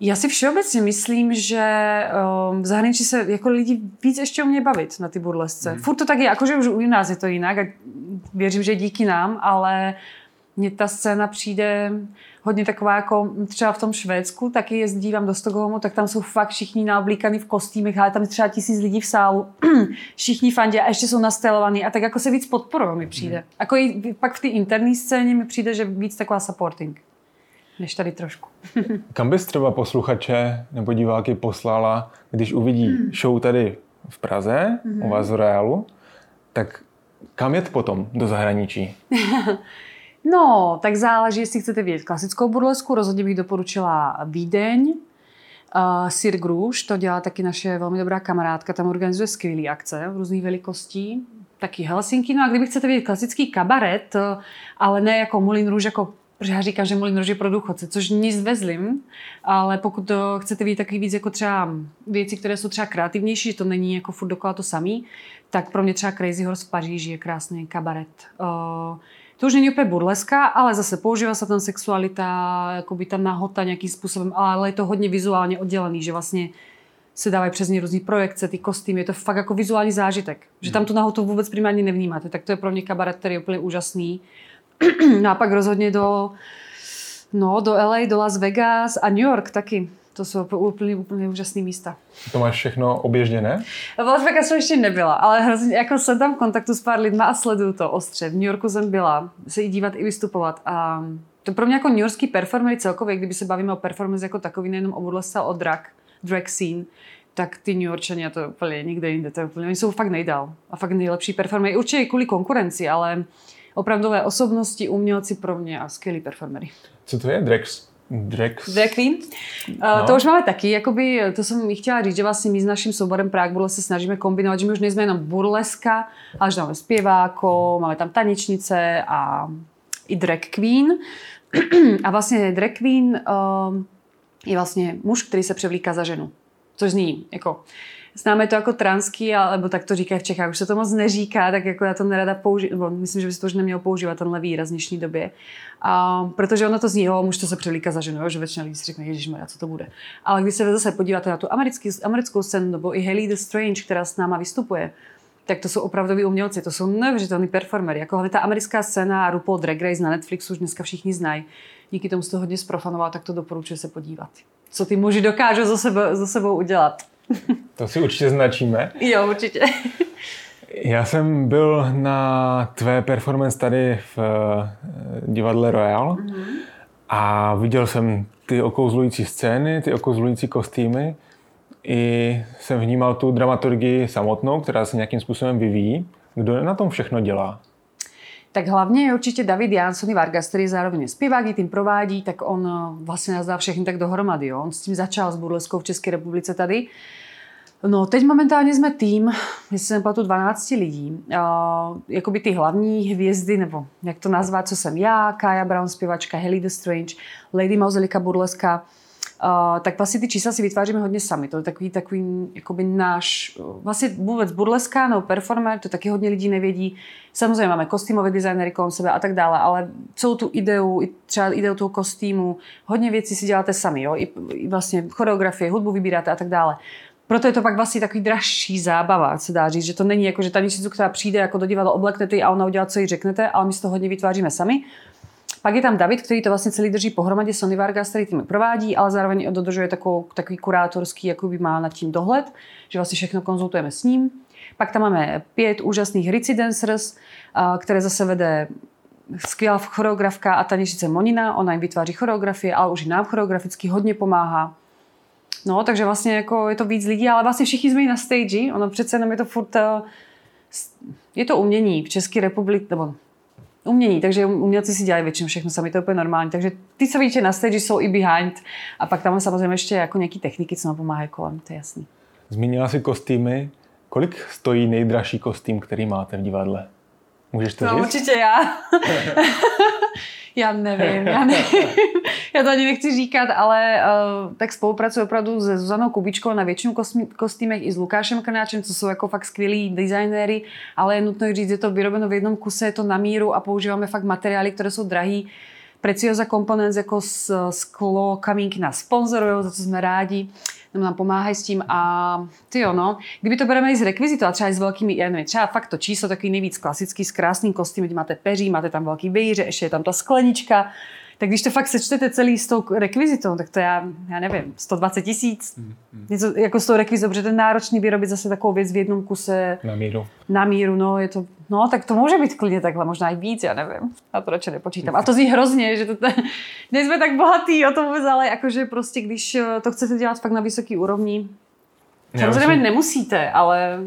já 0.00 0.16
si 0.16 0.28
všeobecně 0.28 0.82
myslím, 0.82 1.34
že 1.34 2.04
um, 2.50 2.62
v 2.62 2.66
zahraničí 2.66 3.04
se 3.04 3.24
jako 3.28 3.48
lidi 3.48 3.80
víc 4.02 4.18
ještě 4.18 4.42
umě 4.42 4.60
bavit 4.60 5.00
na 5.00 5.08
ty 5.08 5.18
burlesce. 5.18 5.70
Hmm. 5.70 5.80
Furt 5.80 5.96
to 5.96 6.04
tak 6.04 6.18
je, 6.18 6.24
jakože 6.24 6.56
už 6.56 6.66
u 6.66 6.80
nás 6.80 7.10
je 7.10 7.16
to 7.16 7.26
jinak 7.26 7.58
a 7.58 7.66
věřím, 8.34 8.62
že 8.62 8.74
díky 8.74 9.04
nám, 9.04 9.38
ale 9.42 9.94
mně 10.56 10.70
ta 10.70 10.88
scéna 10.88 11.26
přijde 11.26 11.92
hodně 12.42 12.64
taková 12.64 12.96
jako 12.96 13.34
třeba 13.48 13.72
v 13.72 13.78
tom 13.78 13.92
Švédsku, 13.92 14.50
taky 14.50 14.78
jezdí 14.78 15.12
vám 15.12 15.26
do 15.26 15.34
Stockholmu, 15.34 15.78
tak 15.78 15.92
tam 15.92 16.08
jsou 16.08 16.20
fakt 16.20 16.48
všichni 16.48 16.84
naoblíkaní 16.84 17.38
v 17.38 17.46
kostýmech, 17.46 17.98
ale 17.98 18.10
tam 18.10 18.22
je 18.22 18.28
třeba 18.28 18.48
tisíc 18.48 18.80
lidí 18.80 19.00
v 19.00 19.06
sálu, 19.06 19.46
všichni 20.16 20.50
fandě 20.50 20.80
a 20.80 20.88
ještě 20.88 21.08
jsou 21.08 21.18
nastelovaní 21.18 21.84
a 21.84 21.90
tak 21.90 22.02
jako 22.02 22.18
se 22.18 22.30
víc 22.30 22.46
podporují 22.46 22.98
mi 22.98 23.06
přijde. 23.06 23.36
Hmm. 23.36 23.46
Jako 23.60 23.76
i 23.76 24.14
pak 24.20 24.34
v 24.34 24.40
té 24.40 24.48
interní 24.48 24.96
scéně 24.96 25.34
mi 25.34 25.44
přijde, 25.44 25.74
že 25.74 25.84
víc 25.84 26.16
taková 26.16 26.40
supporting 26.40 27.00
než 27.78 27.94
tady 27.94 28.12
trošku. 28.12 28.48
Kam 29.12 29.30
bys 29.30 29.46
třeba 29.46 29.70
posluchače 29.70 30.66
nebo 30.72 30.92
diváky 30.92 31.34
poslala, 31.34 32.12
když 32.30 32.52
uvidí 32.52 32.86
hmm. 32.86 33.10
show 33.20 33.40
tady 33.40 33.76
v 34.08 34.18
Praze, 34.18 34.78
hmm. 34.84 35.02
u 35.02 35.08
vás 35.08 35.30
v 35.30 35.34
Reálu, 35.34 35.86
tak 36.52 36.82
kam 37.34 37.54
jet 37.54 37.68
potom 37.68 38.08
do 38.12 38.26
zahraničí? 38.26 38.96
No, 40.24 40.78
tak 40.82 40.96
záleží, 40.96 41.40
jestli 41.40 41.60
chcete 41.60 41.82
vidět 41.82 42.04
klasickou 42.04 42.48
burlesku. 42.48 42.94
Rozhodně 42.94 43.24
bych 43.24 43.36
doporučila 43.36 44.16
Vídeň. 44.24 44.94
Uh, 45.74 46.08
Sir 46.08 46.36
Gruš, 46.36 46.82
to 46.82 46.96
dělá 46.96 47.20
taky 47.20 47.42
naše 47.42 47.78
velmi 47.78 47.98
dobrá 47.98 48.20
kamarádka, 48.20 48.72
tam 48.72 48.88
organizuje 48.88 49.26
skvělé 49.26 49.68
akce 49.68 50.08
v 50.08 50.16
různých 50.16 50.42
velikostí. 50.42 51.26
Taky 51.58 51.82
Helsinki. 51.82 52.34
No 52.34 52.44
a 52.44 52.48
kdyby 52.48 52.66
chcete 52.66 52.86
vidět 52.86 53.02
klasický 53.02 53.50
kabaret, 53.50 54.16
ale 54.76 55.00
ne 55.00 55.18
jako 55.18 55.40
Moulin 55.40 55.68
Rouge, 55.68 55.88
jako 55.88 56.14
protože 56.38 56.52
já 56.52 56.60
říkám, 56.60 56.86
že 56.86 56.96
Moulin 56.96 57.16
Rouge 57.16 57.32
je 57.32 57.36
pro 57.36 57.50
důchodce, 57.50 57.86
což 57.86 58.08
nic 58.08 58.40
vezlim, 58.40 59.00
ale 59.44 59.78
pokud 59.78 60.02
to 60.08 60.38
chcete 60.42 60.64
vidět 60.64 60.76
takový 60.76 60.98
víc 60.98 61.12
jako 61.12 61.30
třeba 61.30 61.68
věci, 62.06 62.36
které 62.36 62.56
jsou 62.56 62.68
třeba 62.68 62.86
kreativnější, 62.86 63.50
že 63.50 63.56
to 63.56 63.64
není 63.64 63.94
jako 63.94 64.12
furt 64.12 64.28
dokola 64.28 64.52
to 64.52 64.62
samý, 64.62 65.04
tak 65.50 65.70
pro 65.72 65.82
mě 65.82 65.94
třeba 65.94 66.12
Crazy 66.12 66.44
Horse 66.44 66.66
v 66.66 66.70
Paříži 66.70 67.10
je 67.10 67.18
krásný 67.18 67.66
kabaret. 67.66 68.08
Uh, 68.40 68.98
to 69.36 69.46
už 69.46 69.54
není 69.54 69.70
úplně 69.70 69.84
burleska, 69.84 70.46
ale 70.46 70.74
zase 70.74 70.96
používá 70.96 71.34
se 71.34 71.46
tam 71.46 71.60
sexualita, 71.60 72.72
jakoby 72.76 73.06
ta 73.06 73.16
nahota 73.16 73.64
nějakým 73.64 73.90
způsobem, 73.90 74.32
ale 74.36 74.68
je 74.68 74.72
to 74.72 74.86
hodně 74.86 75.08
vizuálně 75.08 75.58
oddělený, 75.58 76.02
že 76.02 76.12
vlastně 76.12 76.48
se 77.14 77.30
dávají 77.30 77.50
přes 77.50 77.68
ně 77.68 77.80
různý 77.80 78.00
projekce, 78.00 78.48
ty 78.48 78.58
kostýmy, 78.58 79.00
je 79.00 79.04
to 79.04 79.12
fakt 79.12 79.36
jako 79.36 79.54
vizuální 79.54 79.92
zážitek. 79.92 80.46
Že 80.60 80.72
tam 80.72 80.84
tu 80.84 80.94
nahotu 80.94 81.24
vůbec 81.24 81.48
primárně 81.48 81.82
nevnímáte, 81.82 82.28
tak 82.28 82.42
to 82.42 82.52
je 82.52 82.56
pro 82.56 82.70
mě 82.70 82.82
kabaret, 82.82 83.16
který 83.16 83.34
je 83.34 83.38
úplně 83.38 83.58
úžasný. 83.58 84.20
no 85.22 85.30
a 85.30 85.34
pak 85.34 85.52
rozhodně 85.52 85.90
do, 85.90 86.30
no, 87.32 87.60
do 87.60 87.72
LA, 87.72 87.98
do 88.08 88.18
Las 88.18 88.38
Vegas 88.38 88.98
a 89.02 89.08
New 89.08 89.18
York 89.18 89.50
taky. 89.50 89.90
To 90.12 90.24
jsou 90.24 90.44
úplně, 90.44 90.96
úplně 90.96 91.28
úžasné 91.28 91.62
místa. 91.62 91.96
To 92.32 92.38
máš 92.38 92.54
všechno 92.54 93.00
oběžděné? 93.00 93.64
V 93.96 94.06
Las 94.06 94.24
Vegasu 94.24 94.54
ještě 94.54 94.76
nebyla, 94.76 95.14
ale 95.14 95.40
hrozně, 95.40 95.76
jako 95.76 95.98
jsem 95.98 96.18
tam 96.18 96.34
v 96.34 96.38
kontaktu 96.38 96.74
s 96.74 96.80
pár 96.80 97.00
lidma 97.00 97.24
a 97.24 97.34
sleduju 97.34 97.72
to 97.72 97.90
ostře. 97.90 98.28
V 98.28 98.32
New 98.32 98.42
Yorku 98.42 98.68
jsem 98.68 98.90
byla, 98.90 99.30
se 99.48 99.62
i 99.62 99.68
dívat, 99.68 99.92
i 99.96 100.04
vystupovat. 100.04 100.62
A 100.66 101.04
to 101.42 101.52
pro 101.52 101.66
mě 101.66 101.74
jako 101.74 101.88
New 101.88 101.98
Yorkský 101.98 102.26
performery 102.26 102.76
celkově, 102.76 103.16
kdyby 103.16 103.34
se 103.34 103.44
bavíme 103.44 103.72
o 103.72 103.76
performance 103.76 104.24
jako 104.24 104.38
takový, 104.38 104.68
nejenom 104.68 104.92
o 104.92 105.00
burlesce, 105.00 105.40
o 105.40 105.52
drag, 105.52 105.80
drag 106.22 106.48
scene, 106.48 106.84
tak 107.34 107.58
ty 107.62 107.74
New 107.74 107.82
Yorkčani, 107.82 108.30
to 108.30 108.48
úplně 108.48 108.82
nikde 108.82 109.10
jinde, 109.10 109.30
to 109.30 109.40
úplně, 109.40 109.66
oni 109.66 109.76
jsou 109.76 109.90
fakt 109.90 110.10
nejdál 110.10 110.54
a 110.70 110.76
fakt 110.76 110.92
nejlepší 110.92 111.32
performery. 111.32 111.76
Určitě 111.76 112.02
i 112.02 112.06
kvůli 112.06 112.26
konkurenci, 112.26 112.88
ale 112.88 113.24
opravdové 113.74 114.22
osobnosti, 114.22 114.88
umělci 114.88 115.34
pro 115.34 115.58
mě 115.58 115.80
a 115.80 115.88
skvělí 115.88 116.20
performery. 116.20 116.70
Co 117.04 117.18
to 117.18 117.30
je 117.30 117.40
drag 117.40 117.60
Drag, 118.12 118.52
Drag 118.74 118.94
Queen. 118.94 119.16
No. 119.78 120.06
To 120.06 120.16
už 120.16 120.24
máme 120.24 120.42
taky, 120.42 120.70
jakoby, 120.70 121.20
to 121.36 121.44
jsem 121.44 121.74
chtěla 121.74 122.02
říct, 122.02 122.16
že 122.16 122.22
vlastně 122.22 122.50
my 122.50 122.60
s 122.60 122.64
naším 122.64 122.92
souborem 122.92 123.30
Prague 123.30 123.52
Burles 123.52 123.74
se 123.74 123.82
snažíme 123.82 124.16
kombinovat, 124.16 124.60
že 124.60 124.66
my 124.66 124.72
už 124.72 124.80
nejsme 124.80 125.02
jenom 125.02 125.18
burleska, 125.18 126.08
ale 126.40 126.50
že 126.50 126.60
máme 126.60 126.74
zpěváko, 126.74 127.78
máme 127.82 127.96
tam 127.96 128.08
tanečnice 128.08 129.02
a 129.08 129.48
i 130.08 130.16
drag 130.16 130.40
queen. 130.40 130.86
a 132.04 132.10
vlastně 132.10 132.52
drag 132.52 132.70
queen 132.72 133.20
um, 133.68 133.86
je 134.46 134.56
vlastně 134.56 134.96
muž, 135.02 135.22
který 135.22 135.42
se 135.42 135.54
převlíká 135.54 135.92
za 135.92 136.04
ženu. 136.04 136.30
Což 136.76 136.90
zní 136.90 137.26
jako 137.32 137.64
známe 138.14 138.46
to 138.46 138.54
jako 138.54 138.72
transky, 138.72 139.34
alebo 139.34 139.68
tak 139.68 139.84
to 139.84 139.96
říkají 139.96 140.18
v 140.18 140.22
Čechách, 140.22 140.50
už 140.50 140.58
se 140.58 140.66
to 140.66 140.76
moc 140.76 140.92
neříká, 140.92 141.50
tak 141.50 141.64
jako 141.64 141.84
já 141.84 141.94
to 141.94 142.04
nerada 142.04 142.34
používám, 142.34 142.96
myslím, 142.96 143.20
že 143.20 143.26
by 143.26 143.32
se 143.32 143.40
to 143.40 143.46
už 143.46 143.54
nemělo 143.54 143.80
používat 143.80 144.18
tenhle 144.18 144.40
výraz 144.40 144.68
v 144.68 144.70
dnešní 144.70 144.98
době. 144.98 145.30
A, 145.82 146.24
protože 146.36 146.68
ono 146.68 146.78
to 146.78 146.88
zní, 146.88 147.04
jo, 147.04 147.22
muž 147.22 147.38
to 147.38 147.46
se 147.46 147.56
přelíká 147.56 147.90
za 147.90 148.00
ženu, 148.00 148.22
jo, 148.22 148.28
že 148.28 148.38
většina 148.38 148.64
lidí 148.64 148.74
si 148.74 148.84
řekne, 148.84 149.04
ježišmarja, 149.04 149.46
co 149.46 149.58
to 149.58 149.66
bude. 149.66 149.88
Ale 150.24 150.42
když 150.42 150.54
se 150.54 150.72
zase 150.72 150.92
podíváte 150.92 151.30
na 151.30 151.36
tu 151.36 151.52
americký, 151.52 151.90
americkou 152.04 152.42
scénu, 152.42 152.70
nebo 152.70 152.98
i 152.98 153.02
Haley 153.02 153.28
the 153.28 153.34
Strange, 153.34 153.82
která 153.82 154.04
s 154.04 154.16
náma 154.16 154.38
vystupuje, 154.38 154.92
tak 155.46 155.58
to 155.58 155.68
jsou 155.68 155.80
opravdoví 155.80 156.24
umělci, 156.24 156.62
to 156.62 156.70
jsou 156.70 156.86
neuvěřitelní 156.86 157.48
performery. 157.48 158.00
Jako 158.00 158.16
hlavně 158.16 158.30
ta 158.30 158.38
americká 158.38 158.82
scéna 158.82 159.30
RuPaul 159.30 159.58
Drag 159.58 159.82
Race 159.82 160.02
na 160.02 160.10
Netflixu 160.10 160.52
už 160.52 160.58
dneska 160.58 160.82
všichni 160.82 161.14
znají. 161.14 161.44
Díky 161.90 162.08
tomu 162.08 162.22
se 162.22 162.30
to 162.30 162.38
hodně 162.38 162.58
sprofanoval, 162.58 163.10
tak 163.10 163.22
to 163.22 163.32
doporučuji 163.32 163.76
se 163.76 163.88
podívat. 163.88 164.30
Co 164.70 164.86
ty 164.86 164.96
muži 164.96 165.20
dokážou 165.20 165.64
za 165.64 165.76
sebou, 165.76 166.00
za 166.12 166.26
sebou 166.26 166.56
udělat. 166.56 167.02
To 167.76 167.88
si 167.88 168.00
určitě 168.00 168.30
značíme. 168.30 168.92
Jo, 169.00 169.28
určitě. 169.28 169.60
Já 170.84 171.04
jsem 171.04 171.48
byl 171.48 171.86
na 171.92 172.72
tvé 172.74 173.02
performance 173.02 173.58
tady 173.58 173.98
v 174.16 174.18
eh, 174.18 174.70
divadle 175.26 175.70
Royal 175.70 176.16
mm-hmm. 176.16 176.44
A 177.14 177.54
viděl 177.54 177.86
jsem 177.86 178.26
ty 178.46 178.62
okouzlující 178.62 179.24
scény, 179.24 179.82
ty 179.82 179.92
okouzlující 179.92 180.48
kostýmy. 180.48 181.16
I 181.84 182.44
jsem 182.60 182.80
vnímal 182.80 183.14
tu 183.14 183.30
dramaturgii 183.30 184.08
samotnou, 184.08 184.60
která 184.60 184.84
se 184.84 184.96
nějakým 184.96 185.20
způsobem 185.20 185.58
vyvíjí. 185.58 186.08
Kdo 186.34 186.64
na 186.64 186.74
tom 186.74 186.90
všechno 186.90 187.20
dělá? 187.20 187.60
Tak 188.52 188.68
hlavně 188.68 189.06
je 189.06 189.14
určitě 189.14 189.44
David 189.44 189.72
Jansony 189.72 190.14
Vargas, 190.14 190.48
který 190.48 190.64
je 190.64 190.68
zároveň 190.68 191.08
zpěvák, 191.08 191.46
i 191.46 191.54
tím 191.54 191.68
provádí, 191.68 192.22
tak 192.22 192.42
on 192.42 192.66
eh, 192.66 193.04
vlastně 193.04 193.34
nás 193.34 193.46
dá 193.46 193.56
všechny 193.56 193.84
tak 193.84 193.98
dohromady. 193.98 194.46
Jo. 194.46 194.62
On 194.62 194.72
s 194.72 194.80
tím 194.80 194.94
začal 194.94 195.32
s 195.32 195.36
burleskou 195.36 195.78
v 195.78 195.84
České 195.84 196.10
republice 196.10 196.54
tady. 196.54 196.86
No, 197.86 198.06
teď 198.06 198.24
momentálně 198.24 198.74
jsme 198.74 198.90
tým, 198.90 199.30
jestli 199.72 199.86
jsem 199.86 200.02
tu 200.02 200.22
12 200.22 200.70
lidí. 200.70 201.10
Uh, 201.10 201.98
jakoby 202.08 202.40
ty 202.40 202.52
hlavní 202.52 203.08
hvězdy, 203.08 203.56
nebo 203.56 203.86
jak 204.02 204.18
to 204.18 204.28
nazvat, 204.28 204.68
co 204.68 204.76
jsem 204.76 204.96
já, 204.96 205.32
Kaya 205.32 205.64
Brown, 205.64 205.88
zpěvačka, 205.88 206.38
Helly 206.38 206.60
the 206.60 206.68
Strange, 206.68 207.14
Lady 207.54 207.76
Mauzelika 207.76 208.20
burleska, 208.20 208.84
Uh, 209.44 209.80
tak 209.80 209.98
vlastně 209.98 210.20
ty 210.20 210.28
čísla 210.28 210.52
si 210.52 210.62
vytváříme 210.62 211.00
hodně 211.00 211.20
sami. 211.20 211.48
To 211.48 211.56
je 211.56 211.62
takový, 211.62 211.90
takový 211.90 212.48
jakoby 212.54 212.84
náš, 212.84 213.58
vlastně 213.82 214.08
vůbec 214.08 214.52
burleska 214.52 215.08
nebo 215.08 215.20
performer, 215.20 215.78
to 215.78 215.88
taky 215.88 216.08
hodně 216.08 216.28
lidí 216.28 216.48
nevědí. 216.48 216.96
Samozřejmě 217.32 217.68
máme 217.68 217.86
kostýmové 217.86 218.30
designery 218.30 218.70
kolem 218.70 218.90
sebe 218.90 219.10
a 219.10 219.18
tak 219.18 219.34
dále, 219.34 219.58
ale 219.58 219.90
celou 220.14 220.34
tu 220.34 220.50
ideu, 220.52 221.00
třeba 221.26 221.52
ideu 221.52 221.74
toho 221.74 221.88
kostýmu, 221.88 222.56
hodně 222.86 223.10
věcí 223.10 223.34
si 223.34 223.46
děláte 223.46 223.72
sami, 223.72 224.02
jo? 224.02 224.16
I, 224.16 224.28
i 224.48 224.68
vlastně 224.68 225.04
choreografie, 225.10 225.70
hudbu 225.70 225.92
vybíráte 225.92 226.30
a 226.30 226.36
tak 226.36 226.48
dále. 226.48 226.76
Proto 227.32 227.46
je 227.46 227.52
to 227.52 227.62
pak 227.62 227.76
vlastně 227.76 228.00
takový 228.00 228.20
dražší 228.20 228.80
zábava, 228.80 229.38
se 229.38 229.52
dá 229.52 229.68
říct, 229.68 229.84
že 229.84 229.94
to 229.94 230.04
není 230.04 230.24
jako, 230.24 230.42
že 230.42 230.50
tanečnicu, 230.50 230.90
která 230.90 231.08
přijde 231.08 231.38
jako 231.38 231.58
do 231.58 231.66
divadla, 231.66 231.92
obleknete 231.92 232.42
a 232.42 232.50
ona 232.50 232.66
udělá, 232.66 232.86
co 232.86 232.98
jí 233.00 233.06
řeknete, 233.06 233.48
ale 233.48 233.66
my 233.66 233.72
si 233.72 233.82
to 233.82 233.88
hodně 233.88 234.08
vytváříme 234.08 234.50
sami. 234.50 234.84
Pak 235.62 235.74
je 235.74 235.82
tam 235.82 235.96
David, 235.96 236.22
který 236.22 236.42
to 236.42 236.50
vlastně 236.50 236.72
celý 236.72 236.90
drží 236.90 237.10
pohromadě, 237.10 237.54
Sony 237.54 237.76
Vargas, 237.76 238.08
který 238.08 238.26
tím 238.26 238.42
provádí, 238.42 238.96
ale 238.96 239.10
zároveň 239.10 239.52
dodržuje 239.52 239.88
takovou, 239.88 240.28
takový 240.34 240.56
kurátorský, 240.56 241.26
jako 241.26 241.48
by 241.48 241.58
má 241.58 241.80
nad 241.80 241.92
tím 241.92 242.12
dohled, 242.12 242.52
že 242.88 242.98
vlastně 242.98 243.16
všechno 243.16 243.40
konzultujeme 243.40 243.90
s 243.90 244.04
ním. 244.04 244.30
Pak 244.76 244.92
tam 244.92 245.02
máme 245.02 245.42
pět 245.54 245.80
úžasných 245.80 246.30
Ritzy 246.30 246.54
Dancers, 246.54 247.16
které 247.78 248.00
zase 248.00 248.24
vede 248.24 248.68
skvělá 249.36 249.78
choreografka 249.78 250.54
a 250.54 250.64
tanečnice 250.64 251.08
Monina, 251.08 251.56
ona 251.56 251.72
jim 251.72 251.80
vytváří 251.80 252.12
choreografie, 252.12 252.74
ale 252.74 252.92
už 252.92 253.06
i 253.06 253.08
nám 253.08 253.24
choreograficky 253.24 253.88
hodně 253.88 254.14
pomáhá. 254.14 254.74
No, 255.66 255.84
takže 255.84 256.04
vlastně 256.04 256.34
jako 256.34 256.68
je 256.68 256.76
to 256.76 256.84
víc 256.84 257.06
lidí, 257.06 257.28
ale 257.28 257.42
vlastně 257.42 257.66
všichni 257.66 257.90
jsme 257.90 258.06
na 258.06 258.16
stage. 258.16 258.72
Ono 258.74 258.90
přece 258.90 259.16
jenom 259.16 259.30
je 259.30 259.36
to 259.36 259.44
furt... 259.44 259.76
Eh, 259.76 260.02
je 261.34 261.44
to 261.44 261.56
umění 261.56 262.02
v 262.02 262.08
České 262.08 262.40
republice, 262.40 262.86
nebo 262.90 263.14
umění, 263.84 264.20
takže 264.20 264.46
umělci 264.46 264.94
si 264.94 265.04
dělají 265.04 265.24
většinou 265.24 265.48
všechno 265.48 265.70
sami, 265.70 265.90
to 265.90 265.98
je 265.98 266.02
úplně 266.02 266.14
normální. 266.14 266.50
Takže 266.50 266.70
ty, 266.96 267.08
co 267.08 267.18
vidíte 267.18 267.40
na 267.40 267.52
stage, 267.52 267.80
jsou 267.80 268.00
i 268.00 268.08
behind. 268.08 268.54
A 268.98 269.06
pak 269.06 269.22
tam 269.22 269.40
samozřejmě 269.40 269.74
ještě 269.74 269.94
jako 269.94 270.18
nějaký 270.18 270.38
techniky, 270.38 270.76
co 270.76 270.88
nám 270.88 270.96
pomáhají 270.96 271.28
kolem, 271.28 271.60
to 271.60 271.72
je 271.72 271.76
jasný. 271.76 272.06
Zmínila 272.48 272.88
si 272.88 273.00
kostýmy. 273.00 273.70
Kolik 274.08 274.46
stojí 274.50 274.86
nejdražší 274.86 275.38
kostým, 275.38 275.80
který 275.80 276.06
máte 276.06 276.36
v 276.36 276.42
divadle? 276.42 276.88
Můžeš 277.52 277.74
to 277.74 277.84
no, 277.84 277.90
říct? 277.90 278.00
určitě 278.00 278.32
já. 278.38 278.56
Já 280.56 280.72
nevím, 280.72 281.26
já 281.26 281.44
nevím. 281.44 281.88
já 282.54 282.62
to 282.62 282.68
ani 282.68 282.84
nechci 282.84 283.16
říkat, 283.16 283.48
ale 283.56 284.02
uh, 284.46 284.54
tak 284.54 284.72
spolupracuji 284.72 285.24
opravdu 285.24 285.60
se 285.60 285.78
Zuzanou 285.78 286.10
Kubičkou 286.10 286.52
na 286.52 286.64
většinu 286.64 286.94
kostýmech 287.36 287.86
i 287.86 287.92
s 287.92 287.96
Lukášem 287.96 288.42
Krnáčem, 288.42 288.82
co 288.82 288.94
jsou 288.94 289.06
jako 289.06 289.28
fakt 289.28 289.44
skvělí 289.44 289.90
designéry, 289.90 290.62
ale 290.96 291.14
je 291.14 291.20
nutno 291.20 291.52
říct, 291.52 291.68
že 291.68 291.78
to 291.78 291.90
vyrobeno 291.90 292.28
v 292.28 292.32
jednom 292.32 292.56
kuse, 292.56 292.86
je 292.86 292.92
to 292.92 293.02
na 293.02 293.18
míru 293.18 293.54
a 293.54 293.60
používáme 293.60 294.06
fakt 294.06 294.24
materiály, 294.24 294.72
které 294.72 294.90
jsou 294.90 295.04
drahý. 295.04 295.48
Preciosa 296.00 296.44
Components 296.44 296.96
jako 296.96 297.20
sklo, 297.70 298.36
kamínky 298.36 298.80
nás 298.80 298.98
sponzorují, 298.98 299.64
za 299.64 299.70
co 299.70 299.82
jsme 299.82 300.00
rádi 300.00 300.48
nebo 300.94 301.04
nám 301.04 301.14
pomáhají 301.14 301.54
s 301.54 301.62
tím 301.62 301.84
a 301.88 302.48
ty 302.68 302.78
jo, 302.78 302.92
no. 302.92 303.18
Kdyby 303.40 303.56
to 303.56 303.64
bereme 303.64 303.92
i 303.92 303.96
z 303.96 304.02
rekvizitu 304.02 304.44
a 304.44 304.52
třeba 304.52 304.70
i 304.70 304.74
s 304.74 304.78
velkými, 304.78 305.16
já 305.16 305.28
nevím, 305.28 305.46
třeba 305.46 305.66
fakt 305.66 305.86
to 305.86 305.96
číslo 305.96 306.28
takový 306.28 306.50
nejvíc 306.50 306.78
klasický 306.78 307.24
s 307.24 307.32
krásným 307.32 307.72
kostýmem, 307.72 308.08
kde 308.08 308.16
máte 308.16 308.34
peří, 308.34 308.70
máte 308.70 308.90
tam 308.90 309.04
velký 309.04 309.30
vejře, 309.30 309.62
ještě 309.62 309.86
je 309.86 309.90
tam 309.90 310.02
ta 310.02 310.12
sklenička, 310.12 310.90
tak 311.42 311.48
když 311.48 311.62
to 311.62 311.70
fakt 311.70 311.86
sečtete 311.86 312.30
celý 312.30 312.58
s 312.58 312.66
tou 312.66 312.84
rekvizitou, 312.94 313.56
tak 313.56 313.68
to 313.68 313.80
já, 313.80 314.04
já 314.28 314.40
nevím, 314.40 314.74
120 314.76 315.22
tisíc. 315.22 315.76
Mm, 315.76 315.94
mm. 316.12 316.26
Něco 316.30 316.58
jako 316.58 316.80
s 316.80 316.86
tou 316.86 316.96
rekvizitou, 316.96 317.28
protože 317.28 317.42
ten 317.42 317.56
náročný 317.56 318.00
vyrobit 318.00 318.28
zase 318.28 318.48
takovou 318.48 318.72
věc 318.72 318.92
v 318.92 318.96
jednom 318.96 319.22
kuse. 319.22 319.78
Na 319.84 319.94
míru. 319.94 320.26
Na 320.48 320.64
míru, 320.64 320.96
no, 320.96 321.18
je 321.18 321.28
to, 321.28 321.46
no, 321.70 321.88
tak 321.90 322.04
to 322.04 322.14
může 322.14 322.38
být 322.38 322.54
klidně 322.54 322.80
takhle, 322.80 323.04
možná 323.04 323.30
i 323.30 323.36
víc, 323.36 323.62
já 323.62 323.74
nevím. 323.74 324.14
Já 324.34 324.40
to 324.40 324.50
radši 324.50 324.70
nepočítám. 324.70 325.16
A 325.16 325.22
to 325.22 325.32
zní 325.32 325.44
hrozně, 325.44 325.96
že 325.96 326.06
to, 326.06 326.26
nejsme 326.92 327.18
tak 327.18 327.36
bohatý 327.36 327.86
o 327.86 327.92
tom 327.92 328.06
vůbec, 328.06 328.24
ale 328.24 328.46
jakože 328.46 328.84
prostě, 328.84 329.20
když 329.20 329.54
eh, 329.54 329.80
to 329.80 329.92
chcete 329.92 330.18
dělat 330.18 330.40
fakt 330.40 330.52
na 330.52 330.60
vysoký 330.60 330.96
úrovni, 330.96 331.48
samozřejmě 332.38 332.76
nemusíte, 332.76 333.50
ale... 333.50 334.00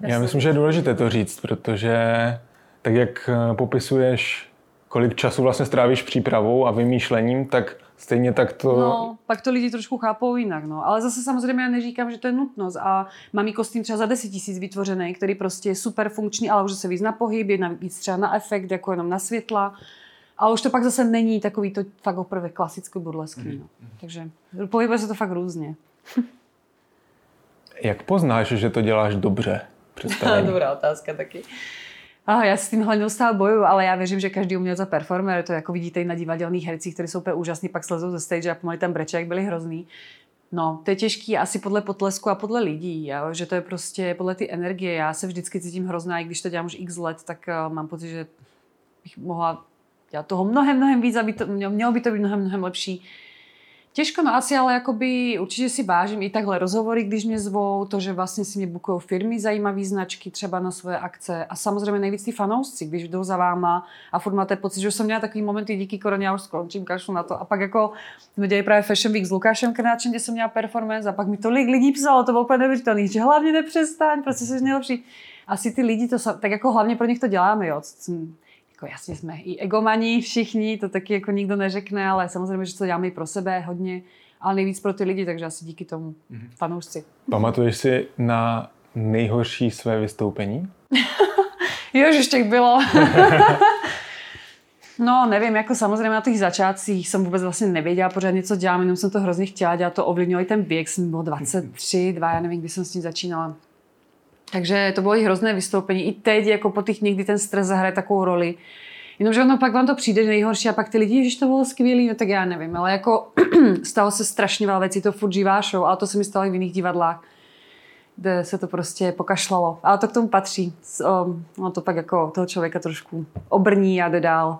Já 0.00 0.18
myslím, 0.18 0.40
že 0.40 0.48
je 0.48 0.52
důležité 0.52 0.94
to 0.94 1.10
říct, 1.10 1.40
protože 1.40 1.96
tak 2.82 2.94
jak 2.94 3.30
eh, 3.32 3.54
popisuješ 3.54 4.49
kolik 4.90 5.14
času 5.14 5.42
vlastně 5.42 5.66
strávíš 5.66 6.02
přípravou 6.02 6.66
a 6.66 6.70
vymýšlením, 6.70 7.46
tak 7.46 7.76
stejně 7.96 8.32
tak 8.32 8.52
to... 8.52 8.80
No, 8.80 9.18
pak 9.26 9.40
to 9.40 9.50
lidi 9.50 9.70
trošku 9.70 9.98
chápou 9.98 10.36
jinak, 10.36 10.64
no. 10.64 10.86
Ale 10.86 11.02
zase 11.02 11.22
samozřejmě 11.22 11.62
já 11.62 11.68
neříkám, 11.68 12.10
že 12.10 12.18
to 12.18 12.26
je 12.26 12.32
nutnost. 12.32 12.76
A 12.76 13.06
mám 13.32 13.48
i 13.48 13.52
kostým 13.52 13.82
třeba 13.82 13.96
za 13.96 14.06
10 14.06 14.28
tisíc 14.28 14.58
vytvořený, 14.58 15.14
který 15.14 15.34
prostě 15.34 15.68
je 15.68 15.74
super 15.74 16.08
funkční, 16.08 16.50
ale 16.50 16.64
už 16.64 16.72
se 16.72 16.88
víc 16.88 17.00
na 17.00 17.12
pohyb, 17.12 17.48
je 17.48 17.68
víc 17.68 17.98
třeba 17.98 18.16
na 18.16 18.36
efekt, 18.36 18.70
jako 18.70 18.90
jenom 18.90 19.08
na 19.08 19.18
světla. 19.18 19.74
A 20.38 20.48
už 20.48 20.62
to 20.62 20.70
pak 20.70 20.84
zase 20.84 21.04
není 21.04 21.40
takový 21.40 21.70
to 21.70 21.80
fakt 22.02 22.18
opravdu 22.18 22.48
klasický 22.52 22.98
burleský. 22.98 23.48
Mm. 23.48 23.58
No. 23.58 23.88
Takže 24.00 24.30
pohybuje 24.66 24.98
se 24.98 25.08
to 25.08 25.14
fakt 25.14 25.32
různě. 25.32 25.74
Jak 27.82 28.02
poznáš, 28.02 28.48
že 28.48 28.70
to 28.70 28.80
děláš 28.82 29.14
dobře? 29.14 29.60
Dobrá 30.46 30.72
otázka 30.72 31.14
taky. 31.14 31.42
Ah, 32.26 32.44
já 32.44 32.56
s 32.56 32.70
tím 32.70 32.82
hlavně 32.82 33.00
neustále 33.00 33.36
bojuju, 33.36 33.64
ale 33.64 33.84
já 33.84 33.96
věřím, 33.96 34.20
že 34.20 34.30
každý 34.30 34.56
umělec 34.56 34.80
a 34.80 34.86
performer, 34.86 35.42
to 35.42 35.52
jako 35.52 35.72
vidíte 35.72 36.00
i 36.00 36.04
na 36.04 36.14
divadelných 36.14 36.66
hercích, 36.66 36.94
kteří 36.94 37.08
jsou 37.08 37.18
úplně 37.18 37.34
úžasní, 37.34 37.68
pak 37.68 37.84
slezou 37.84 38.10
ze 38.10 38.20
stage 38.20 38.50
a 38.50 38.54
pomalu 38.54 38.78
tam 38.78 38.92
breče, 38.92 39.16
jak 39.16 39.26
byli 39.26 39.44
hrozný. 39.44 39.86
No, 40.52 40.80
to 40.84 40.90
je 40.90 40.96
těžký 40.96 41.38
asi 41.38 41.58
podle 41.58 41.80
potlesku 41.80 42.30
a 42.30 42.34
podle 42.34 42.60
lidí, 42.60 43.08
jo? 43.08 43.34
že 43.34 43.46
to 43.46 43.54
je 43.54 43.60
prostě 43.60 44.14
podle 44.14 44.34
ty 44.34 44.52
energie. 44.52 44.92
Já 44.92 45.12
se 45.12 45.26
vždycky 45.26 45.60
cítím 45.60 45.86
hrozná, 45.86 46.18
i 46.18 46.24
když 46.24 46.42
to 46.42 46.48
dělám 46.48 46.66
už 46.66 46.76
x 46.78 46.96
let, 46.96 47.22
tak 47.24 47.48
uh, 47.48 47.74
mám 47.74 47.88
pocit, 47.88 48.08
že 48.08 48.26
bych 49.02 49.18
mohla 49.18 49.64
dělat 50.10 50.26
toho 50.26 50.44
mnohem, 50.44 50.76
mnohem 50.76 51.00
víc, 51.00 51.16
aby 51.16 51.32
to, 51.32 51.46
mělo 51.46 51.92
by 51.92 52.00
to 52.00 52.10
být 52.10 52.18
mnohem, 52.18 52.40
mnohem 52.40 52.64
lepší. 52.64 53.04
Těžko, 53.92 54.22
no 54.22 54.34
asi, 54.34 54.56
ale 54.56 54.74
jakoby 54.74 55.38
určitě 55.38 55.68
si 55.68 55.82
vážím 55.82 56.22
i 56.22 56.30
takhle 56.30 56.58
rozhovory, 56.58 57.04
když 57.04 57.24
mě 57.24 57.38
zvou, 57.38 57.84
to, 57.84 58.00
že 58.00 58.12
vlastně 58.12 58.44
si 58.44 58.58
mě 58.58 58.66
bukují 58.66 59.00
firmy 59.00 59.40
zajímavé 59.40 59.84
značky 59.84 60.30
třeba 60.30 60.60
na 60.60 60.70
svoje 60.70 60.98
akce. 60.98 61.44
A 61.44 61.56
samozřejmě 61.56 61.98
nejvíc 61.98 62.24
ty 62.24 62.32
fanoušci, 62.32 62.84
když 62.86 63.08
jdou 63.08 63.24
za 63.24 63.36
váma 63.36 63.86
a 64.12 64.18
furt 64.18 64.32
máte 64.32 64.56
pocit, 64.56 64.80
že 64.80 64.90
jsem 64.90 65.06
měla 65.06 65.20
takový 65.20 65.42
momenty 65.42 65.76
díky 65.76 65.98
koroně, 65.98 66.26
já 66.26 66.34
už 66.34 66.42
skončím, 66.42 66.84
kašlu 66.84 67.14
na 67.14 67.22
to. 67.22 67.40
A 67.40 67.44
pak 67.44 67.60
jako 67.60 67.92
jsme 68.34 68.48
dělali 68.48 68.62
právě 68.62 68.82
Fashion 68.82 69.12
Week 69.12 69.26
s 69.26 69.30
Lukášem 69.30 69.74
Krnáčem, 69.74 70.12
kde 70.12 70.20
jsem 70.20 70.34
měla 70.34 70.48
performance 70.48 71.08
a 71.08 71.12
pak 71.12 71.28
mi 71.28 71.36
tolik 71.36 71.68
lidí 71.68 71.92
psalo, 71.92 72.24
to 72.24 72.32
bylo 72.32 72.44
úplně 72.44 72.58
neuvěřitelné, 72.58 73.06
že 73.06 73.20
hlavně 73.20 73.52
nepřestaň, 73.52 74.22
prostě 74.22 74.44
jsi 74.44 74.64
nejlepší. 74.64 75.04
Asi 75.46 75.72
ty 75.72 75.82
lidi, 75.82 76.08
to, 76.08 76.16
tak 76.40 76.50
jako 76.50 76.72
hlavně 76.72 76.96
pro 76.96 77.06
nich 77.06 77.18
to 77.18 77.26
děláme, 77.26 77.66
jo, 77.66 77.82
jako 78.80 78.92
jasně 78.92 79.16
jsme 79.16 79.36
i 79.36 79.58
egomaní 79.58 80.20
všichni, 80.20 80.78
to 80.78 80.88
taky 80.88 81.14
jako 81.14 81.30
nikdo 81.30 81.56
neřekne, 81.56 82.08
ale 82.08 82.28
samozřejmě, 82.28 82.64
že 82.64 82.78
to 82.78 82.86
děláme 82.86 83.06
i 83.06 83.10
pro 83.10 83.26
sebe 83.26 83.60
hodně, 83.60 84.02
ale 84.40 84.54
nejvíc 84.54 84.80
pro 84.80 84.92
ty 84.92 85.04
lidi, 85.04 85.26
takže 85.26 85.44
asi 85.44 85.64
díky 85.64 85.84
tomu 85.84 86.10
mm-hmm. 86.10 86.48
fanoušci. 86.56 87.04
Pamatuješ 87.30 87.76
si 87.76 88.06
na 88.18 88.70
nejhorší 88.94 89.70
své 89.70 90.00
vystoupení? 90.00 90.70
jo, 91.94 92.12
že 92.12 92.28
těch 92.28 92.48
bylo. 92.48 92.78
No, 95.02 95.26
nevím, 95.30 95.56
jako 95.56 95.74
samozřejmě 95.74 96.08
na 96.08 96.20
těch 96.20 96.38
začátcích 96.38 97.08
jsem 97.08 97.24
vůbec 97.24 97.42
vlastně 97.42 97.66
nevěděla 97.66 98.08
pořád 98.08 98.30
něco 98.30 98.56
dělám, 98.56 98.80
jenom 98.80 98.96
jsem 98.96 99.10
to 99.10 99.20
hrozně 99.20 99.46
chtěla 99.46 99.76
dělat, 99.76 99.94
to 99.94 100.06
ovlivnilo 100.06 100.42
i 100.42 100.44
ten 100.44 100.62
věk, 100.62 100.88
jsem 100.88 101.10
byl 101.10 101.22
23, 101.22 102.12
2, 102.12 102.32
já 102.32 102.40
nevím, 102.40 102.60
kdy 102.60 102.68
jsem 102.68 102.84
s 102.84 102.90
tím 102.90 103.02
začínala. 103.02 103.56
Takže 104.52 104.92
to 104.94 105.02
bylo 105.02 105.16
i 105.16 105.24
hrozné 105.24 105.54
vystoupení. 105.54 106.08
I 106.08 106.12
teď, 106.12 106.46
jako 106.46 106.70
po 106.70 106.82
těch 106.82 107.02
někdy 107.02 107.24
ten 107.24 107.38
stres 107.38 107.66
zahraje 107.66 107.92
takovou 107.92 108.24
roli. 108.24 108.54
Jenomže 109.18 109.42
ono 109.42 109.58
pak 109.58 109.72
vám 109.72 109.86
to 109.86 109.94
přijde 109.94 110.24
nejhorší 110.24 110.68
a 110.68 110.72
pak 110.72 110.88
ty 110.88 110.98
lidi, 110.98 111.30
že 111.30 111.38
to 111.38 111.46
bylo 111.46 111.64
skvělý, 111.64 112.08
no 112.08 112.14
tak 112.14 112.28
já 112.28 112.44
nevím, 112.44 112.76
ale 112.76 112.92
jako 112.92 113.28
stalo 113.82 114.10
se 114.10 114.24
strašně 114.24 114.66
veľa 114.66 114.80
věcí, 114.80 115.02
to 115.02 115.12
furt 115.12 115.32
živá 115.32 115.60
show, 115.62 115.84
ale 115.84 115.96
to 115.96 116.06
se 116.06 116.18
mi 116.18 116.24
stalo 116.24 116.46
i 116.46 116.50
v 116.50 116.54
jiných 116.54 116.72
divadlách, 116.72 117.22
kde 118.16 118.44
se 118.44 118.58
to 118.58 118.66
prostě 118.66 119.12
pokašlalo. 119.12 119.78
Ale 119.82 119.98
to 119.98 120.08
k 120.08 120.12
tomu 120.12 120.28
patří. 120.28 120.72
No 121.58 121.70
to 121.70 121.80
pak 121.80 121.96
jako 121.96 122.32
toho 122.34 122.46
člověka 122.46 122.78
trošku 122.78 123.26
obrní 123.48 124.02
a 124.02 124.08
jde 124.08 124.20
dál. 124.20 124.58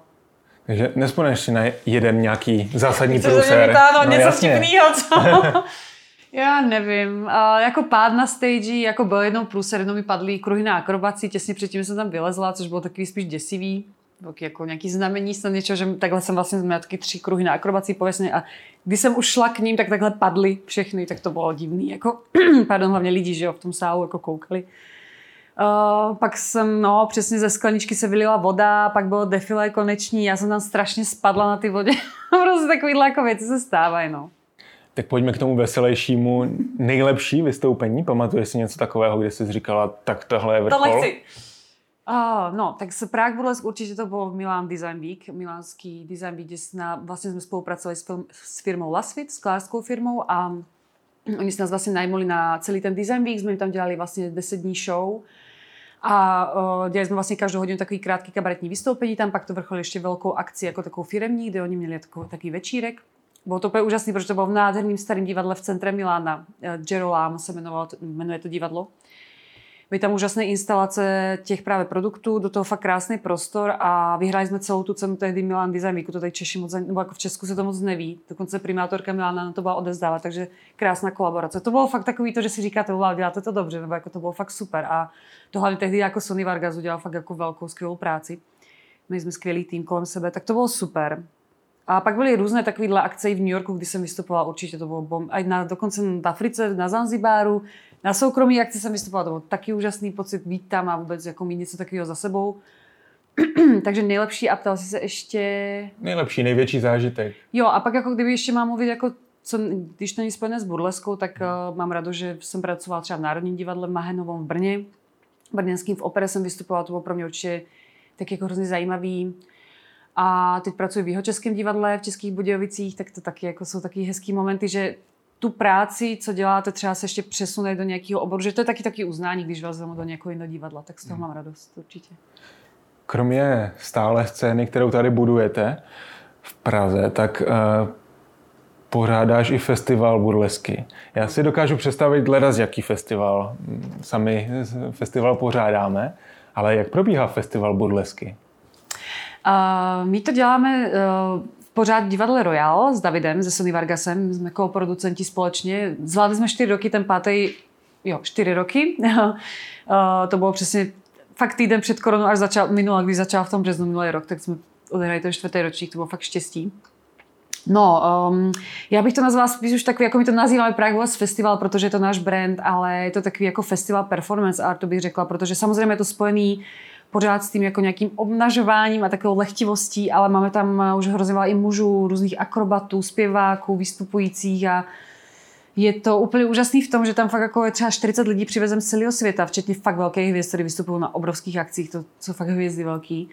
Takže 0.67 0.93
nespomeneš 0.97 1.41
si 1.41 1.53
na 1.53 1.63
jeden 1.87 2.21
nějaký 2.21 2.71
zásadní 2.75 3.21
průser. 3.21 3.77
No, 3.95 4.11
něco 4.11 4.31
vtipného, 4.31 4.87
co? 4.95 5.43
Já 6.33 6.61
nevím. 6.61 7.29
A 7.29 7.61
jako 7.61 7.83
pád 7.83 8.13
na 8.13 8.27
stage, 8.27 8.77
jako 8.77 9.05
byl 9.05 9.21
jednou 9.21 9.45
průser, 9.45 9.81
jednou 9.81 9.95
mi 9.95 10.03
padly 10.03 10.39
kruhy 10.39 10.63
na 10.63 10.77
akrobaci, 10.77 11.29
těsně 11.29 11.55
předtím 11.55 11.85
jsem 11.85 11.97
tam 11.97 12.11
vylezla, 12.11 12.53
což 12.53 12.67
bylo 12.67 12.81
takový 12.81 13.07
spíš 13.07 13.25
děsivý. 13.25 13.85
jako 14.41 14.65
nějaký 14.65 14.91
znamení 14.91 15.35
snad 15.35 15.51
něčeho, 15.51 15.77
že 15.77 15.95
takhle 15.95 16.21
jsem 16.21 16.35
vlastně 16.35 16.59
měla 16.59 16.81
taky 16.81 16.99
tři 16.99 17.19
kruhy 17.19 17.45
na 17.45 17.53
akrobací 17.53 17.95
pověsně 17.95 18.33
a 18.33 18.45
když 18.85 19.01
jsem 19.01 19.17
už 19.17 19.27
šla 19.27 19.49
k 19.49 19.59
ním, 19.59 19.77
tak 19.77 19.89
takhle 19.89 20.11
padly 20.11 20.59
všechny, 20.65 21.07
tak 21.07 21.21
to 21.21 21.31
bylo 21.31 21.53
divný, 21.53 21.91
jako, 21.91 22.19
pardon, 22.69 22.91
hlavně 22.91 23.11
lidi, 23.11 23.35
že 23.35 23.45
jo, 23.45 23.53
v 23.53 23.59
tom 23.59 23.73
sálu 23.73 24.03
jako 24.03 24.19
koukali. 24.19 24.65
Uh, 25.61 26.17
pak 26.17 26.37
jsem, 26.37 26.81
no, 26.81 27.07
přesně 27.11 27.39
ze 27.39 27.51
skleničky 27.51 27.95
se 27.95 28.09
vylila 28.09 28.37
voda, 28.37 28.89
pak 28.89 29.09
bylo 29.09 29.25
defilé 29.25 29.71
koneční, 29.71 30.25
já 30.25 30.37
jsem 30.37 30.49
tam 30.49 30.61
strašně 30.61 31.05
spadla 31.05 31.47
na 31.47 31.57
ty 31.57 31.69
vodě. 31.69 31.93
prostě 32.31 32.67
takovýhle 32.67 33.09
jako 33.09 33.23
věci 33.25 33.47
se 33.47 33.61
stávají, 33.61 34.13
no. 34.13 34.31
Tak 34.95 35.07
pojďme 35.07 35.33
k 35.33 35.39
tomu 35.39 35.57
veselějšímu. 35.57 36.57
Nejlepší 36.79 37.43
vystoupení? 37.43 38.05
Pamatuješ 38.05 38.49
si 38.49 38.59
něco 38.59 38.79
takového, 38.79 39.19
kde 39.19 39.31
jsi 39.31 39.53
říkala, 39.53 39.89
tak 39.89 40.25
tohle 40.25 40.57
je 40.57 40.63
vrchol? 40.63 40.79
Tohle 40.79 40.99
chci. 40.99 41.21
Uh, 42.11 42.57
no, 42.57 42.77
tak 42.79 42.93
se 42.93 43.07
Prague 43.07 43.37
Burlesque 43.37 43.69
určitě 43.69 43.95
to 43.95 44.07
bylo 44.07 44.31
Milan 44.31 44.69
Design 44.69 45.01
Week, 45.01 45.29
milánský 45.29 46.05
Design 46.05 46.37
Week, 46.37 46.47
kde 46.47 46.57
jsme, 46.57 46.85
vlastně 47.03 47.31
jsme 47.31 47.41
spolupracovali 47.41 47.97
s, 47.97 48.07
film, 48.07 48.25
s 48.33 48.61
firmou 48.61 48.91
Lasvit, 48.91 49.33
sklářskou 49.33 49.83
firmou 49.83 50.31
a 50.31 50.57
oni 51.39 51.53
se 51.53 51.63
nás 51.63 51.71
vlastně 51.71 51.93
najmuli 51.93 52.25
na 52.25 52.59
celý 52.59 52.81
ten 52.81 52.95
Design 52.95 53.25
Week, 53.25 53.41
jsme 53.41 53.53
jim 53.53 53.59
tam 53.59 53.71
dělali 53.71 53.97
vlastně 53.97 54.31
10 54.31 54.57
dní 54.57 54.75
show 54.75 55.21
a 56.03 56.47
uh, 56.53 56.89
dělali 56.89 57.07
jsme 57.07 57.15
vlastně 57.15 57.37
každou 57.37 57.59
hodinu 57.59 57.79
takový 57.79 57.99
krátký 57.99 58.33
kabaretní 58.33 58.69
vystoupení, 58.69 59.17
tam 59.17 59.31
pak 59.31 59.45
to 59.45 59.55
vrcholilo 59.55 59.81
ještě 59.81 60.01
velkou 60.01 60.33
akci 60.33 60.67
jako 60.67 60.83
takovou 60.83 61.05
firemní, 61.05 61.51
kde 61.51 61.63
oni 61.63 61.77
měli 61.77 61.99
takový, 61.99 62.29
takový 62.29 62.51
večírek. 62.51 63.01
Bylo 63.47 63.61
to 63.61 63.69
úplně 63.69 63.83
úžasný, 63.83 64.13
protože 64.13 64.29
to 64.29 64.35
bylo 64.35 64.47
v 64.47 64.53
nádherném 64.53 64.99
starém 64.99 65.25
divadle 65.25 65.55
v 65.55 65.61
centre 65.61 65.93
Milána. 65.93 66.47
Gerolám 66.77 67.39
se 67.39 67.53
jmenovalo, 67.53 67.89
jmenuje 68.01 68.39
to 68.39 68.49
divadlo. 68.49 68.89
Byly 69.91 70.01
tam 70.01 70.13
úžasné 70.13 70.45
instalace 70.45 71.39
těch 71.43 71.63
právě 71.63 71.85
produktů, 71.85 72.39
do 72.39 72.51
toho 72.51 72.65
fakt 72.65 72.81
krásný 72.81 73.19
prostor 73.19 73.73
a 73.79 74.17
vyhráli 74.17 74.47
jsme 74.47 74.59
celou 74.59 74.83
tu 74.83 74.95
cenu 74.95 75.17
tehdy 75.17 75.43
Milan 75.43 75.73
Design 75.73 75.95
Weeku, 75.95 76.13
to 76.13 76.21
tady 76.21 76.33
Češi 76.33 76.59
moc, 76.59 76.75
nebo 76.75 77.01
jako 77.01 77.15
v 77.15 77.19
Česku 77.19 77.47
se 77.47 77.57
to 77.57 77.65
moc 77.65 77.81
neví, 77.81 78.21
dokonce 78.29 78.59
primátorka 78.59 79.13
Milána 79.13 79.45
na 79.45 79.53
to 79.53 79.63
byla 79.63 79.75
odezdávat, 79.75 80.23
takže 80.23 80.49
krásná 80.77 81.11
kolaborace. 81.11 81.61
To 81.61 81.71
bylo 81.71 81.89
fakt 81.89 82.05
takový 82.05 82.33
to, 82.33 82.43
že 82.43 82.49
si 82.49 82.63
říkáte, 82.63 82.93
wow, 82.93 83.15
děláte 83.15 83.41
to 83.41 83.53
dobře, 83.53 83.81
nebo 83.81 83.95
jako 83.95 84.11
to 84.11 84.21
bylo 84.21 84.33
fakt 84.33 84.51
super 84.51 84.85
a 84.85 85.11
to 85.51 85.61
hlavně 85.61 85.79
tehdy 85.79 85.99
jako 85.99 86.21
Sony 86.21 86.45
Vargas 86.45 86.77
udělal 86.77 86.99
fakt 86.99 87.15
jako 87.15 87.35
velkou 87.35 87.69
skvělou 87.69 87.97
práci. 87.97 88.41
My 89.09 89.21
jsme 89.21 89.33
skvělý 89.33 89.65
tým 89.65 89.85
kolem 89.85 90.07
sebe, 90.07 90.31
tak 90.31 90.45
to 90.45 90.53
bylo 90.53 90.69
super. 90.69 91.25
A 91.91 92.01
pak 92.01 92.17
byly 92.17 92.37
různé 92.37 92.63
takovéhle 92.63 93.03
akce 93.03 93.31
i 93.31 93.35
v 93.35 93.39
New 93.39 93.49
Yorku, 93.49 93.73
kdy 93.73 93.87
jsem 93.87 94.03
vystupovala, 94.03 94.49
určitě 94.49 94.79
to 94.79 94.87
bylo 94.87 95.03
bomb. 95.03 95.29
A 95.33 95.43
na, 95.43 95.65
dokonce 95.65 96.03
v 96.03 96.29
Africe, 96.29 96.75
na 96.75 96.89
Zanzibáru, 96.89 97.63
na 98.05 98.15
soukromí 98.15 98.61
akci 98.61 98.81
jsem 98.81 98.93
vystupovala, 98.93 99.25
to 99.25 99.31
byl 99.31 99.41
taky 99.41 99.73
úžasný 99.73 100.13
pocit 100.13 100.47
být 100.47 100.69
tam 100.69 100.89
a 100.89 100.97
vůbec 100.97 101.27
jako 101.27 101.45
mít 101.45 101.57
něco 101.57 101.77
takového 101.77 102.07
za 102.07 102.15
sebou. 102.15 102.59
Takže 103.85 104.03
nejlepší 104.03 104.51
a 104.51 104.57
ptal 104.57 104.77
si 104.77 104.85
se 104.85 105.01
ještě... 105.01 105.91
Nejlepší, 106.01 106.43
největší 106.43 106.81
zážitek. 106.81 107.35
Jo, 107.53 107.67
a 107.67 107.81
pak 107.81 107.95
jako 107.95 108.15
kdyby 108.15 108.31
ještě 108.31 108.53
mám 108.53 108.69
mluvit 108.69 108.87
jako 108.87 109.13
co, 109.43 109.59
když 109.97 110.13
to 110.13 110.21
není 110.21 110.31
spojené 110.31 110.61
s 110.61 110.65
burleskou, 110.65 111.17
tak 111.17 111.31
uh, 111.41 111.77
mám 111.77 111.91
rado, 111.91 112.13
že 112.13 112.37
jsem 112.41 112.63
pracovala 112.63 113.01
třeba 113.01 113.17
v 113.17 113.23
Národním 113.23 113.57
divadle 113.57 113.89
v 113.89 113.91
Mahenovom 113.91 114.45
v 114.45 114.47
Brně. 114.47 114.79
V 115.51 115.55
Brněnským 115.55 115.97
v 115.97 116.03
opere 116.03 116.29
jsem 116.29 116.43
vystupovala, 116.43 116.85
to 116.85 116.93
bylo 116.93 117.01
pro 117.01 117.15
mě 117.15 117.25
určitě 117.25 117.63
tak 118.17 118.33
jako 118.33 118.45
hrozně 118.45 118.67
zajímavý. 118.67 119.35
A 120.23 120.61
teď 120.61 120.75
pracuji 120.75 121.03
v 121.03 121.09
Jihočeském 121.09 121.55
divadle 121.55 121.99
v 121.99 122.03
Českých 122.03 122.33
Budějovicích, 122.33 122.97
tak 122.97 123.11
to 123.11 123.21
taky 123.21 123.47
jako 123.47 123.65
jsou 123.65 123.81
taky 123.81 124.03
hezký 124.03 124.33
momenty, 124.33 124.69
že 124.69 124.95
tu 125.39 125.51
práci, 125.51 126.19
co 126.23 126.33
děláte, 126.33 126.73
třeba 126.73 126.95
se 126.95 127.05
ještě 127.05 127.23
přesunout 127.23 127.77
do 127.77 127.83
nějakého 127.83 128.21
oboru, 128.21 128.43
že 128.43 128.53
to 128.53 128.61
je 128.61 128.65
taky 128.65 128.83
taky 128.83 129.05
uznání, 129.05 129.45
když 129.45 129.63
vás 129.63 129.79
vezmu 129.79 129.95
do 129.95 130.03
nějakého 130.03 130.31
jiného 130.31 130.53
divadla, 130.53 130.83
tak 130.83 131.01
z 131.01 131.05
toho 131.05 131.15
hmm. 131.15 131.27
mám 131.27 131.37
radost 131.37 131.73
určitě. 131.77 132.15
Kromě 133.07 133.73
stále 133.79 134.27
scény, 134.27 134.67
kterou 134.67 134.91
tady 134.91 135.11
budujete 135.11 135.83
v 136.43 136.55
Praze, 136.55 137.11
tak 137.11 137.43
uh, 137.47 137.89
pořádáš 138.91 139.51
i 139.51 139.59
festival 139.59 140.21
burlesky. 140.21 140.85
Já 141.15 141.29
si 141.29 141.43
dokážu 141.43 141.77
představit 141.77 142.25
z 142.51 142.59
jaký 142.59 142.83
festival 142.83 143.57
sami 144.01 144.51
festival 144.91 145.37
pořádáme, 145.37 146.17
ale 146.55 146.77
jak 146.77 146.89
probíhá 146.89 147.27
festival 147.27 147.75
burlesky? 147.75 148.37
Uh, 149.47 150.09
my 150.09 150.21
to 150.21 150.33
děláme 150.33 150.89
uh, 150.89 151.47
pořád 151.75 152.09
divadle 152.09 152.43
Royal 152.43 152.95
s 152.95 153.01
Davidem, 153.01 153.43
se 153.43 153.51
Sony 153.51 153.73
Vargasem, 153.73 154.35
jsme 154.35 154.45
jako 154.45 154.69
producenti 154.69 155.25
společně. 155.25 155.97
Zvládli 156.03 156.37
jsme 156.37 156.49
čtyři 156.49 156.71
roky, 156.71 156.91
ten 156.91 157.05
pátý, 157.05 157.51
jo, 158.05 158.21
čtyři 158.23 158.55
roky. 158.55 158.97
uh, 158.99 159.37
to 160.29 160.39
bylo 160.39 160.53
přesně 160.53 160.93
fakt 161.37 161.55
týden 161.55 161.81
před 161.81 162.01
koronou, 162.01 162.25
až 162.25 162.39
začal, 162.39 162.69
minulý, 162.69 163.05
když 163.05 163.17
začal 163.17 163.45
v 163.45 163.51
tom 163.51 163.63
březnu 163.63 163.87
minulý 163.87 164.11
rok, 164.11 164.27
tak 164.27 164.41
jsme 164.41 164.57
odehrali 164.91 165.21
ten 165.21 165.33
čtvrtý 165.33 165.63
ročník, 165.63 165.93
to 165.93 165.99
bylo 165.99 166.07
fakt 166.07 166.21
štěstí. 166.21 166.73
No, 167.67 168.03
um, 168.31 168.53
já 168.91 169.03
bych 169.03 169.15
to 169.15 169.21
nazvala 169.21 169.49
spíš 169.49 169.73
už 169.73 169.83
takový, 169.83 170.05
jako 170.05 170.19
my 170.19 170.25
to 170.25 170.33
nazýváme 170.33 170.75
Prague 170.75 171.07
Festival, 171.07 171.57
protože 171.57 171.87
je 171.87 171.91
to 171.91 171.99
náš 171.99 172.19
brand, 172.19 172.61
ale 172.63 173.05
je 173.05 173.11
to 173.11 173.23
takový 173.23 173.45
jako 173.45 173.63
festival 173.63 174.05
performance 174.05 174.63
art, 174.63 174.79
to 174.79 174.87
bych 174.87 175.01
řekla, 175.01 175.25
protože 175.25 175.55
samozřejmě 175.55 175.93
je 175.93 175.97
to 175.97 176.05
spojený 176.05 176.65
pořád 177.11 177.45
s 177.45 177.51
tím 177.51 177.63
jako 177.63 177.81
nějakým 177.81 178.11
obnažováním 178.17 179.05
a 179.05 179.09
takovou 179.09 179.39
lehtivostí, 179.39 180.13
ale 180.13 180.29
máme 180.29 180.51
tam 180.51 180.83
už 180.97 181.07
hrozně 181.09 181.35
i 181.35 181.55
mužů, 181.55 182.09
různých 182.09 182.41
akrobatů, 182.41 183.03
zpěváků, 183.03 183.77
vystupujících 183.77 184.67
a 184.67 184.85
je 185.77 185.93
to 185.93 186.19
úplně 186.19 186.45
úžasný 186.45 186.83
v 186.83 186.91
tom, 186.91 187.07
že 187.07 187.15
tam 187.15 187.29
fakt 187.29 187.41
jako 187.41 187.65
je 187.65 187.71
třeba 187.71 187.91
40 187.91 188.29
lidí 188.29 188.45
přivezem 188.45 188.81
z 188.81 188.87
celého 188.87 189.13
světa, 189.13 189.47
včetně 189.47 189.75
fakt 189.75 189.97
velkých 189.97 190.31
hvězd, 190.31 190.49
které 190.49 190.65
vystupují 190.65 191.01
na 191.01 191.15
obrovských 191.15 191.57
akcích, 191.57 191.91
to 191.91 192.05
jsou 192.21 192.33
fakt 192.33 192.49
hvězdy 192.49 192.85
velký 192.85 193.31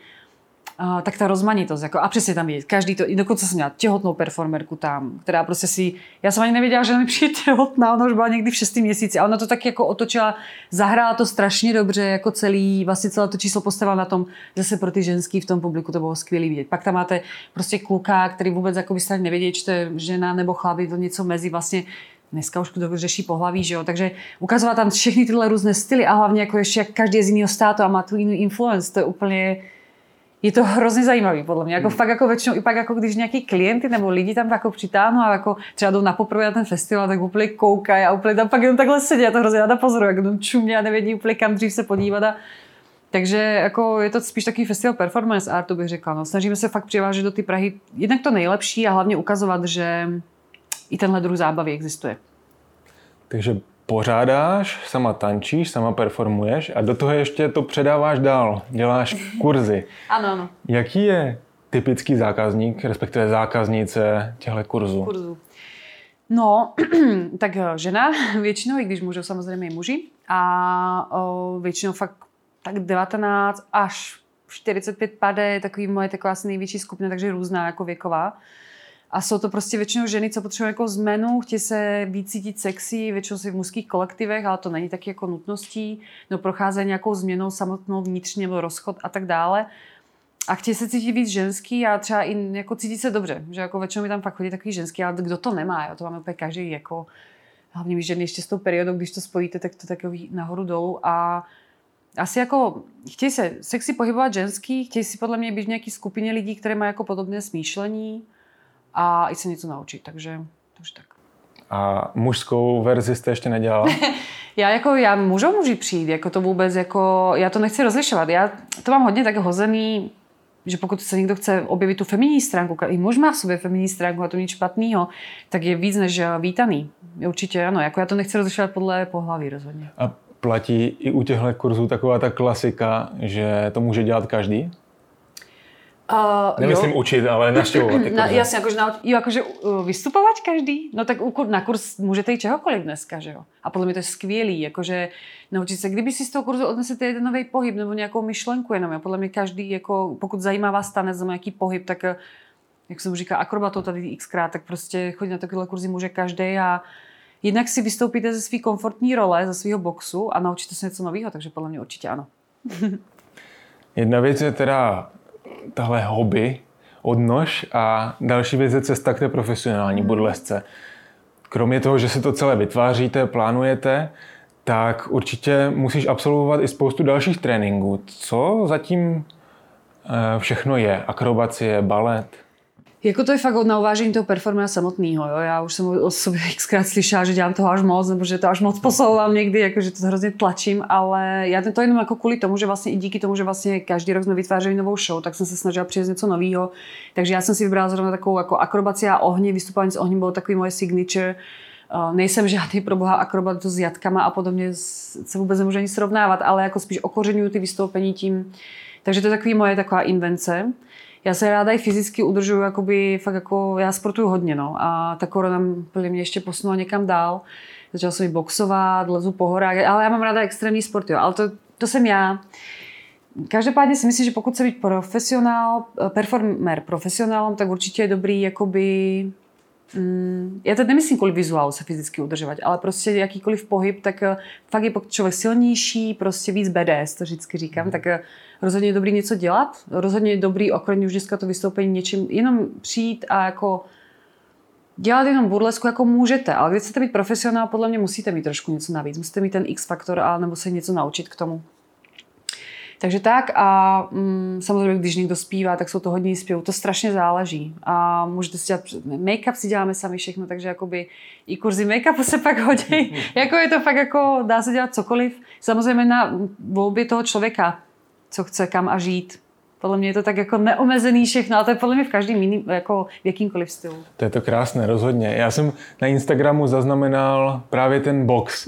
uh, 0.79 1.01
tak 1.01 1.17
ta 1.17 1.27
rozmanitost, 1.27 1.83
jako, 1.83 1.99
a 1.99 2.07
přesně 2.07 2.33
tam 2.33 2.47
vidět, 2.47 2.65
každý 2.65 2.95
to, 2.95 3.03
dokonce 3.15 3.45
jsem 3.45 3.55
měla 3.55 3.71
těhotnou 3.77 4.13
performerku 4.13 4.75
tam, 4.75 5.19
která 5.23 5.43
prostě 5.43 5.67
si, 5.67 5.93
já 6.23 6.31
jsem 6.31 6.43
ani 6.43 6.51
nevěděla, 6.51 6.83
že 6.83 6.97
mi 6.97 7.05
přijde 7.05 7.33
těhotná, 7.45 7.93
ona 7.93 8.05
už 8.05 8.13
byla 8.13 8.27
někdy 8.27 8.51
v 8.51 8.55
šestém 8.55 8.83
měsíci 8.83 9.19
a 9.19 9.25
ona 9.25 9.37
to 9.37 9.47
tak 9.47 9.65
jako 9.65 9.87
otočila, 9.87 10.35
zahrála 10.71 11.13
to 11.13 11.25
strašně 11.25 11.73
dobře, 11.73 12.01
jako 12.01 12.31
celý, 12.31 12.85
vlastně 12.85 13.09
celé 13.09 13.27
to 13.27 13.37
číslo 13.37 13.61
postavila 13.61 13.95
na 13.95 14.05
tom, 14.05 14.25
že 14.57 14.63
se 14.63 14.77
pro 14.77 14.91
ty 14.91 15.03
ženský 15.03 15.41
v 15.41 15.45
tom 15.45 15.61
publiku 15.61 15.91
to 15.91 15.99
bylo 15.99 16.15
skvělý 16.15 16.49
vidět. 16.49 16.67
Pak 16.67 16.83
tam 16.83 16.93
máte 16.93 17.21
prostě 17.53 17.79
kluka, 17.79 18.29
který 18.29 18.49
vůbec 18.49 18.77
jako 18.77 18.93
byste 18.93 19.17
nevěděli, 19.17 19.51
či 19.51 19.65
to 19.65 19.71
je 19.71 19.91
žena 19.95 20.33
nebo 20.33 20.53
chlap, 20.53 20.77
to 20.89 20.95
něco 20.95 21.23
mezi 21.23 21.49
vlastně 21.49 21.83
dneska 22.31 22.59
už 22.59 22.71
kdo 22.73 22.97
řeší 22.97 23.23
pohlaví, 23.23 23.63
že 23.63 23.73
jo? 23.73 23.83
Takže 23.83 24.11
ukazovat 24.39 24.75
tam 24.75 24.89
všechny 24.89 25.25
tyhle 25.25 25.47
různé 25.47 25.73
styly 25.73 26.05
a 26.05 26.13
hlavně 26.13 26.41
jako 26.41 26.57
ještě 26.57 26.79
jak 26.79 26.91
každý 26.91 27.17
je 27.17 27.23
z 27.23 27.29
jiného 27.29 27.47
státu 27.47 27.83
a 27.83 27.87
má 27.87 28.03
tu 28.03 28.15
jiný 28.15 28.41
influence, 28.41 28.93
to 28.93 28.99
je 28.99 29.05
úplně 29.05 29.61
je 30.41 30.51
to 30.51 30.63
hrozně 30.63 31.03
zajímavý, 31.03 31.43
podle 31.43 31.65
mě. 31.65 31.73
Jako 31.73 31.87
hmm. 31.87 31.97
fakt 31.97 32.09
jako 32.09 32.27
většinou, 32.27 32.55
i 32.55 32.61
pak 32.61 32.75
jako 32.75 32.93
když 32.93 33.15
nějaký 33.15 33.41
klienty 33.41 33.89
nebo 33.89 34.09
lidi 34.09 34.35
tam 34.35 34.51
jako 34.51 34.71
přitáhnou 34.71 35.21
a 35.21 35.31
jako 35.31 35.55
třeba 35.75 35.91
jdou 35.91 36.01
na 36.01 36.13
poprvé 36.13 36.45
na 36.45 36.51
ten 36.51 36.65
festival, 36.65 37.07
tak 37.07 37.21
úplně 37.21 37.47
koukají 37.47 38.05
a 38.05 38.11
úplně 38.11 38.35
tam 38.35 38.49
pak 38.49 38.61
jenom 38.61 38.77
takhle 38.77 39.01
sedí 39.01 39.27
a 39.27 39.31
to 39.31 39.39
hrozně 39.39 39.59
ráda 39.59 39.75
pozorují, 39.75 40.15
jak 40.15 40.23
jdou 40.23 40.37
čumě 40.37 40.77
a 40.77 40.81
nevědí 40.81 41.15
úplně 41.15 41.35
kam 41.35 41.55
dřív 41.55 41.73
se 41.73 41.83
podívat 41.83 42.23
a 42.23 42.35
takže 43.11 43.37
jako 43.37 44.01
je 44.01 44.09
to 44.09 44.21
spíš 44.21 44.43
takový 44.43 44.65
festival 44.65 44.93
performance 44.93 45.51
artu, 45.51 45.75
bych 45.75 45.87
řekla. 45.87 46.13
No. 46.13 46.25
Snažíme 46.25 46.55
se 46.55 46.67
fakt 46.67 46.85
přivážet 46.85 47.23
do 47.23 47.31
ty 47.31 47.43
Prahy 47.43 47.73
jednak 47.97 48.21
to 48.21 48.31
nejlepší 48.31 48.87
a 48.87 48.91
hlavně 48.91 49.15
ukazovat, 49.15 49.65
že 49.65 50.07
i 50.89 50.97
tenhle 50.97 51.21
druh 51.21 51.37
zábavy 51.37 51.71
existuje. 51.71 52.17
Takže 53.27 53.57
pořádáš, 53.87 54.87
sama 54.87 55.13
tančíš, 55.13 55.69
sama 55.69 55.91
performuješ 55.91 56.71
a 56.75 56.81
do 56.81 56.95
toho 56.95 57.11
ještě 57.11 57.49
to 57.49 57.61
předáváš 57.61 58.19
dál, 58.19 58.61
děláš 58.69 59.15
kurzy. 59.41 59.85
ano, 60.09 60.27
ano. 60.27 60.49
Jaký 60.67 61.05
je 61.05 61.39
typický 61.69 62.15
zákazník, 62.15 62.85
respektive 62.85 63.29
zákaznice 63.29 64.35
těchto 64.39 64.63
kurzů? 64.63 65.03
Kurzu. 65.03 65.37
No, 66.29 66.73
tak 67.37 67.55
eh, 67.55 67.63
žena 67.75 68.11
většinou, 68.41 68.79
i 68.79 68.85
když 68.85 69.01
můžou 69.01 69.23
samozřejmě 69.23 69.67
i 69.67 69.73
muži. 69.73 70.03
A 70.27 71.07
o, 71.11 71.59
většinou 71.59 71.93
fakt 71.93 72.15
tak 72.63 72.79
19 72.79 73.67
až 73.73 74.19
45 74.47 75.19
pade, 75.19 75.59
takový 75.59 75.87
moje 75.87 76.09
taková 76.09 76.31
asi 76.31 76.47
největší 76.47 76.79
skupina, 76.79 77.09
takže 77.09 77.31
různá 77.31 77.65
jako 77.65 77.85
věková. 77.85 78.37
A 79.11 79.21
jsou 79.21 79.39
to 79.39 79.49
prostě 79.49 79.77
většinou 79.77 80.07
ženy, 80.07 80.29
co 80.29 80.41
potřebují 80.41 80.69
jako 80.69 80.87
zmenu, 80.87 81.39
chtějí 81.41 81.59
se 81.59 82.07
víc 82.09 82.31
cítit 82.31 82.59
sexy, 82.59 83.11
většinou 83.11 83.37
si 83.37 83.51
v 83.51 83.55
mužských 83.55 83.87
kolektivech, 83.87 84.45
ale 84.45 84.57
to 84.57 84.69
není 84.69 84.89
taky 84.89 85.09
jako 85.09 85.27
nutností, 85.27 86.01
no 86.31 86.37
procházejí 86.37 86.87
nějakou 86.87 87.15
změnou 87.15 87.51
samotnou 87.51 88.01
vnitřně, 88.01 88.47
nebo 88.47 88.61
rozchod 88.61 88.97
a 89.03 89.09
tak 89.09 89.25
dále. 89.25 89.65
A 90.47 90.55
chtějí 90.55 90.75
se 90.75 90.89
cítit 90.89 91.11
víc 91.11 91.29
ženský 91.29 91.85
a 91.85 91.97
třeba 91.97 92.23
i 92.23 92.57
jako 92.57 92.75
cítit 92.75 92.97
se 92.97 93.11
dobře, 93.11 93.45
že 93.51 93.61
jako 93.61 93.79
většinou 93.79 94.03
mi 94.03 94.09
tam 94.09 94.21
fakt 94.21 94.35
chodí 94.35 94.49
takový 94.49 94.71
ženský, 94.71 95.03
ale 95.03 95.21
kdo 95.21 95.37
to 95.37 95.53
nemá, 95.53 95.87
jo? 95.87 95.95
to 95.95 96.03
máme 96.03 96.19
úplně 96.19 96.33
každý 96.33 96.71
jako, 96.71 97.05
hlavně 97.71 97.95
my 97.95 98.01
ženy 98.01 98.23
ještě 98.23 98.41
s 98.41 98.47
tou 98.47 98.57
periodou, 98.57 98.93
když 98.93 99.11
to 99.11 99.21
spojíte, 99.21 99.59
tak 99.59 99.75
to 99.75 99.87
takový 99.87 100.29
nahoru 100.31 100.63
dolů 100.63 101.07
a 101.07 101.47
asi 102.17 102.39
jako 102.39 102.83
chtějí 103.11 103.31
se 103.31 103.57
sexy 103.61 103.93
pohybovat 103.93 104.33
ženský, 104.33 104.85
chtějí 104.85 105.03
si 105.03 105.17
podle 105.17 105.37
mě 105.37 105.51
být 105.51 105.65
v 105.65 105.67
nějaké 105.67 105.91
skupině 105.91 106.31
lidí, 106.31 106.55
které 106.55 106.75
mají 106.75 106.89
jako 106.89 107.03
podobné 107.03 107.41
smýšlení, 107.41 108.23
a 108.99 109.29
i 109.29 109.35
se 109.35 109.47
něco 109.47 109.67
naučit, 109.67 110.03
takže, 110.03 110.41
takže 110.77 110.93
tak. 110.93 111.05
A 111.69 112.11
mužskou 112.15 112.83
verzi 112.83 113.15
jste 113.15 113.31
ještě 113.31 113.49
nedělala? 113.49 113.87
já 114.57 114.69
jako, 114.69 114.95
já 114.95 115.15
můžu 115.15 115.51
muži 115.51 115.75
přijít, 115.75 116.09
jako 116.09 116.29
to 116.29 116.41
vůbec, 116.41 116.75
jako, 116.75 117.31
já 117.35 117.49
to 117.49 117.59
nechci 117.59 117.83
rozlišovat. 117.83 118.29
Já 118.29 118.51
to 118.83 118.91
mám 118.91 119.03
hodně 119.03 119.23
tak 119.23 119.37
hozený, 119.37 120.11
že 120.65 120.77
pokud 120.77 121.01
se 121.01 121.17
někdo 121.17 121.35
chce 121.35 121.61
objevit 121.67 121.95
tu 121.95 122.03
feminní 122.03 122.41
stránku, 122.41 122.77
i 122.87 122.97
muž 122.97 123.17
má 123.17 123.31
v 123.31 123.35
sobě 123.35 123.57
feminní 123.57 123.87
stránku 123.87 124.23
a 124.23 124.27
to 124.27 124.37
nic 124.37 124.49
špatného, 124.49 125.07
tak 125.49 125.63
je 125.63 125.75
víc 125.75 125.97
než 125.97 126.21
vítaný. 126.39 126.89
Určitě 127.27 127.65
ano, 127.65 127.81
jako 127.81 127.99
já 127.99 128.05
to 128.05 128.15
nechci 128.15 128.37
rozlišovat 128.37 128.71
podle 128.71 129.05
pohlaví 129.05 129.49
rozhodně. 129.49 129.89
A 129.97 130.11
platí 130.39 130.85
i 130.85 131.11
u 131.11 131.23
těchto 131.23 131.53
kurzů 131.53 131.87
taková 131.87 132.19
ta 132.19 132.29
klasika, 132.29 133.09
že 133.19 133.71
to 133.73 133.81
může 133.81 134.03
dělat 134.03 134.27
každý? 134.27 134.71
Uh, 136.13 136.59
Nemyslím 136.59 136.89
jo. 136.91 136.97
učit, 136.97 137.27
ale 137.27 137.51
naštěvovat. 137.61 138.01
Na, 138.15 138.25
jasně, 138.25 138.55
jakože, 138.55 138.77
na, 138.77 138.99
jo, 139.03 139.17
jakože 139.17 139.43
uh, 139.43 139.85
vystupovat 139.85 140.35
každý. 140.45 140.91
No 140.93 141.05
tak 141.05 141.17
na 141.47 141.61
kurz 141.61 141.97
můžete 141.97 142.31
jít 142.31 142.37
čehokoliv 142.37 142.83
dneska, 142.83 143.19
že 143.19 143.31
jo. 143.31 143.43
A 143.63 143.69
podle 143.69 143.85
mě 143.85 143.93
to 143.93 143.99
je 143.99 144.03
skvělý, 144.03 144.61
jakože 144.61 145.09
naučit 145.51 145.77
se, 145.77 145.89
kdyby 145.89 146.11
si 146.11 146.25
z 146.25 146.31
toho 146.31 146.43
kurzu 146.43 146.65
odnesete 146.65 147.05
jeden 147.05 147.23
nový 147.23 147.43
pohyb 147.43 147.75
nebo 147.75 147.93
nějakou 147.93 148.21
myšlenku 148.21 148.73
jenom. 148.73 148.91
A 148.91 148.99
podle 148.99 149.17
mě 149.17 149.29
každý, 149.29 149.69
jako, 149.69 150.17
pokud 150.21 150.39
zajímá 150.39 150.71
vás 150.71 150.93
tanec 150.93 151.19
nebo 151.19 151.31
nějaký 151.31 151.51
pohyb, 151.51 151.85
tak 151.85 152.03
eh, 152.03 152.15
jak 152.89 153.01
se 153.01 153.09
mu 153.09 153.15
říká 153.15 153.37
akrobatou 153.37 153.81
tady 153.81 154.15
xkrát, 154.15 154.51
tak 154.51 154.63
prostě 154.63 155.11
chodit 155.11 155.31
na 155.31 155.37
takové 155.37 155.67
kurzy 155.67 155.87
může 155.87 156.09
každý 156.09 156.57
a 156.57 156.81
jednak 157.43 157.67
si 157.67 157.81
vystoupíte 157.81 158.33
ze 158.33 158.41
své 158.41 158.59
komfortní 158.59 159.15
role, 159.15 159.47
ze 159.47 159.53
svého 159.53 159.79
boxu 159.79 160.35
a 160.35 160.39
naučíte 160.39 160.75
se 160.75 160.85
něco 160.85 161.03
nového, 161.03 161.31
takže 161.31 161.49
podle 161.49 161.69
mě 161.69 161.79
určitě 161.79 162.09
ano. 162.09 162.27
Jedna 163.95 164.19
věc 164.19 164.41
je 164.41 164.51
teda 164.51 165.09
tahle 165.73 166.03
hobby, 166.03 166.59
odnož 167.01 167.65
a 167.73 168.15
další 168.21 168.57
věc 168.57 168.73
je 168.73 168.81
cesta 168.81 169.13
k 169.13 169.19
té 169.19 169.29
profesionální 169.29 170.01
hmm. 170.01 170.07
burlesce. 170.07 170.63
Kromě 171.49 171.79
toho, 171.79 171.97
že 171.97 172.09
si 172.09 172.21
to 172.21 172.33
celé 172.33 172.55
vytváříte, 172.55 173.25
plánujete, 173.25 174.09
tak 174.63 175.07
určitě 175.09 175.69
musíš 175.75 176.07
absolvovat 176.07 176.61
i 176.61 176.67
spoustu 176.67 177.03
dalších 177.03 177.37
tréninků. 177.37 178.01
Co 178.05 178.63
zatím 178.67 179.25
eh, 180.05 180.39
všechno 180.39 180.77
je? 180.77 181.03
Akrobacie, 181.07 181.81
balet? 181.81 182.46
Jako 183.03 183.23
to 183.23 183.31
je 183.31 183.37
fakt 183.37 183.63
na 183.63 183.79
uvážení 183.79 184.13
toho 184.13 184.25
performera 184.25 184.67
samotného. 184.67 185.27
Jo? 185.27 185.37
Já 185.37 185.61
už 185.61 185.73
jsem 185.73 185.85
o 185.87 186.11
sobě 186.11 186.39
xkrát 186.55 186.87
slyšela, 186.87 187.23
že 187.23 187.33
dělám 187.33 187.53
toho 187.53 187.69
až 187.69 187.81
moc, 187.81 188.09
nebo 188.09 188.25
že 188.25 188.37
to 188.37 188.49
až 188.49 188.61
moc 188.61 188.79
posouvám 188.79 189.33
někdy, 189.33 189.59
jako, 189.59 189.81
že 189.81 189.91
to 189.91 190.07
hrozně 190.07 190.31
tlačím, 190.31 190.83
ale 190.89 191.43
já 191.49 191.61
to 191.61 191.81
jenom 191.81 191.97
jako 191.97 192.15
kvůli 192.15 192.37
tomu, 192.37 192.57
že 192.57 192.65
vlastně 192.65 192.91
i 192.91 192.95
díky 192.95 193.19
tomu, 193.19 193.35
že 193.35 193.43
vlastně 193.43 193.79
každý 193.79 194.13
rok 194.13 194.23
jsme 194.23 194.35
vytvářeli 194.35 194.75
novou 194.75 194.97
show, 194.97 195.23
tak 195.23 195.35
jsem 195.35 195.45
se 195.45 195.57
snažila 195.57 195.85
přijít 195.85 196.07
něco 196.07 196.27
nového. 196.27 196.71
Takže 197.13 197.33
já 197.33 197.41
jsem 197.41 197.55
si 197.55 197.63
vybrala 197.63 197.89
zrovna 197.89 198.11
takovou 198.11 198.37
jako 198.37 198.57
akrobaci 198.57 199.07
a 199.07 199.17
ohni, 199.17 199.53
vystupování 199.53 199.91
s 199.91 199.97
ohním 199.97 200.19
bylo 200.19 200.31
takový 200.31 200.55
moje 200.55 200.71
signature. 200.71 201.35
Uh, 201.95 202.15
nejsem 202.15 202.47
žádný 202.47 202.81
proboha 202.81 203.13
akrobat 203.13 203.65
s 203.65 203.79
jatkama 203.79 204.23
a 204.23 204.29
podobně 204.29 204.69
se 204.73 205.37
vůbec 205.37 205.59
nemůžu 205.59 205.77
ani 205.77 205.87
srovnávat, 205.87 206.39
ale 206.43 206.63
jako 206.63 206.79
spíš 206.79 207.03
okořenuju 207.03 207.49
ty 207.49 207.59
vystoupení 207.59 208.13
tím. 208.13 208.51
Takže 209.03 209.21
to 209.21 209.27
je 209.27 209.37
takový 209.37 209.53
moje 209.53 209.75
taková 209.75 210.01
invence 210.01 210.73
já 211.25 211.33
se 211.33 211.49
ráda 211.49 211.71
i 211.71 211.77
fyzicky 211.77 212.23
udržuju, 212.23 212.61
jakoby 212.61 213.19
fakt 213.23 213.33
jako, 213.33 213.79
já 213.79 213.91
sportuju 213.91 214.27
hodně, 214.27 214.55
no. 214.55 214.75
A 214.79 215.15
ta 215.19 215.27
korona 215.27 215.59
mě 216.09 216.19
ještě 216.19 216.39
posunula 216.39 216.75
někam 216.75 217.07
dál. 217.07 217.41
Začala 217.93 218.11
jsem 218.11 218.25
i 218.25 218.29
boxovat, 218.29 219.09
lezu 219.09 219.31
po 219.31 219.47
horách, 219.47 219.77
ale 219.77 220.03
já 220.03 220.09
mám 220.09 220.21
ráda 220.21 220.41
extrémní 220.41 220.81
sport, 220.81 221.09
jo. 221.09 221.17
Ale 221.17 221.33
to, 221.33 221.43
to 221.77 221.87
jsem 221.87 222.05
já. 222.05 222.39
Každopádně 223.47 223.95
si 223.95 224.07
myslím, 224.07 224.25
že 224.25 224.31
pokud 224.31 224.55
se 224.55 224.63
být 224.63 224.81
profesionál, 224.81 225.83
performer 226.09 226.81
profesionálem, 226.81 227.55
tak 227.55 227.69
určitě 227.69 228.01
je 228.01 228.07
dobrý 228.07 228.41
jakoby 228.41 229.25
Mm, 229.93 230.61
já 230.63 230.75
to 230.75 230.83
nemyslím 230.83 231.17
kvůli 231.17 231.31
vizuálu 231.31 231.71
se 231.71 231.83
fyzicky 231.83 232.21
udržovat, 232.21 232.57
ale 232.63 232.77
prostě 232.77 233.11
jakýkoliv 233.11 233.65
pohyb, 233.65 234.01
tak 234.01 234.23
eh, 234.23 234.37
fakt 234.71 234.83
je 234.83 234.91
člověk 235.07 235.33
silnější, 235.33 236.13
prostě 236.13 236.51
víc 236.51 236.69
BDS, 236.69 237.15
to 237.15 237.23
vždycky 237.23 237.57
říkám, 237.57 237.85
mm. 237.85 237.91
tak 237.91 238.07
eh, 238.07 238.19
rozhodně 238.61 238.89
je 238.89 238.93
dobrý 238.93 239.11
něco 239.11 239.35
dělat, 239.35 239.77
rozhodně 239.91 240.31
je 240.31 240.37
dobrý 240.37 240.71
okrem 240.71 241.05
už 241.05 241.11
dneska 241.11 241.37
to 241.37 241.47
vystoupení 241.47 241.91
něčím, 241.91 242.27
jenom 242.29 242.67
přijít 242.81 243.25
a 243.29 243.45
jako 243.45 243.85
dělat 244.97 245.27
jenom 245.27 245.49
burlesku, 245.49 245.87
jako 245.87 246.05
můžete, 246.05 246.53
ale 246.53 246.71
když 246.71 246.83
chcete 246.83 246.99
být 246.99 247.11
profesionál, 247.11 247.67
podle 247.67 247.87
mě 247.87 247.99
musíte 247.99 248.31
mít 248.31 248.43
trošku 248.43 248.73
něco 248.73 248.93
navíc, 248.93 249.17
musíte 249.17 249.41
mít 249.41 249.49
ten 249.49 249.63
X 249.67 249.85
faktor, 249.85 250.19
ale 250.19 250.41
nebo 250.41 250.55
se 250.55 250.71
něco 250.71 250.93
naučit 250.93 251.29
k 251.29 251.35
tomu. 251.35 251.61
Takže 252.99 253.19
tak 253.19 253.51
a 253.55 254.01
mm, 254.11 254.59
samozřejmě, 254.61 254.99
když 254.99 255.15
někdo 255.15 255.35
zpívá, 255.35 255.75
tak 255.75 255.89
jsou 255.89 255.99
to 255.99 256.09
hodně 256.09 256.35
zpěvů. 256.35 256.61
To 256.61 256.71
strašně 256.71 257.11
záleží. 257.11 257.75
A 257.83 258.25
můžete 258.25 258.57
si 258.57 258.67
dělat, 258.67 258.81
make-up 259.05 259.53
si 259.53 259.67
děláme 259.67 259.93
sami 259.93 260.17
všechno, 260.17 260.47
takže 260.47 260.67
jakoby 260.67 261.07
i 261.47 261.57
kurzy 261.57 261.85
make-upu 261.85 262.21
se 262.21 262.37
pak 262.37 262.59
hodí. 262.59 263.15
jako 263.35 263.55
je 263.55 263.69
to 263.69 263.79
fakt 263.79 263.95
jako, 263.95 264.43
dá 264.47 264.61
se 264.61 264.71
dělat 264.71 264.95
cokoliv. 264.95 265.41
Samozřejmě 265.61 266.05
na 266.05 266.39
volbě 266.69 267.05
toho 267.05 267.23
člověka, 267.23 267.79
co 268.29 268.43
chce, 268.43 268.67
kam 268.67 268.89
a 268.89 268.99
žít. 268.99 269.39
Podle 269.81 269.97
mě 269.97 270.07
je 270.07 270.13
to 270.13 270.23
tak 270.23 270.37
jako 270.37 270.57
neomezený 270.57 271.25
všechno, 271.25 271.55
ale 271.55 271.65
to 271.65 271.71
je 271.71 271.75
podle 271.75 271.95
mě 271.95 272.03
v 272.03 272.11
každém 272.11 272.41
jiným, 272.41 272.69
jako 272.69 273.07
v 273.23 273.25
jakýmkoliv 273.25 273.71
stylu. 273.71 274.03
To 274.17 274.25
je 274.25 274.29
to 274.29 274.41
krásné, 274.41 274.87
rozhodně. 274.87 275.35
Já 275.37 275.51
jsem 275.51 275.73
na 276.01 276.07
Instagramu 276.07 276.67
zaznamenal 276.67 277.61
právě 277.69 277.99
ten 277.99 278.25
box. 278.25 278.67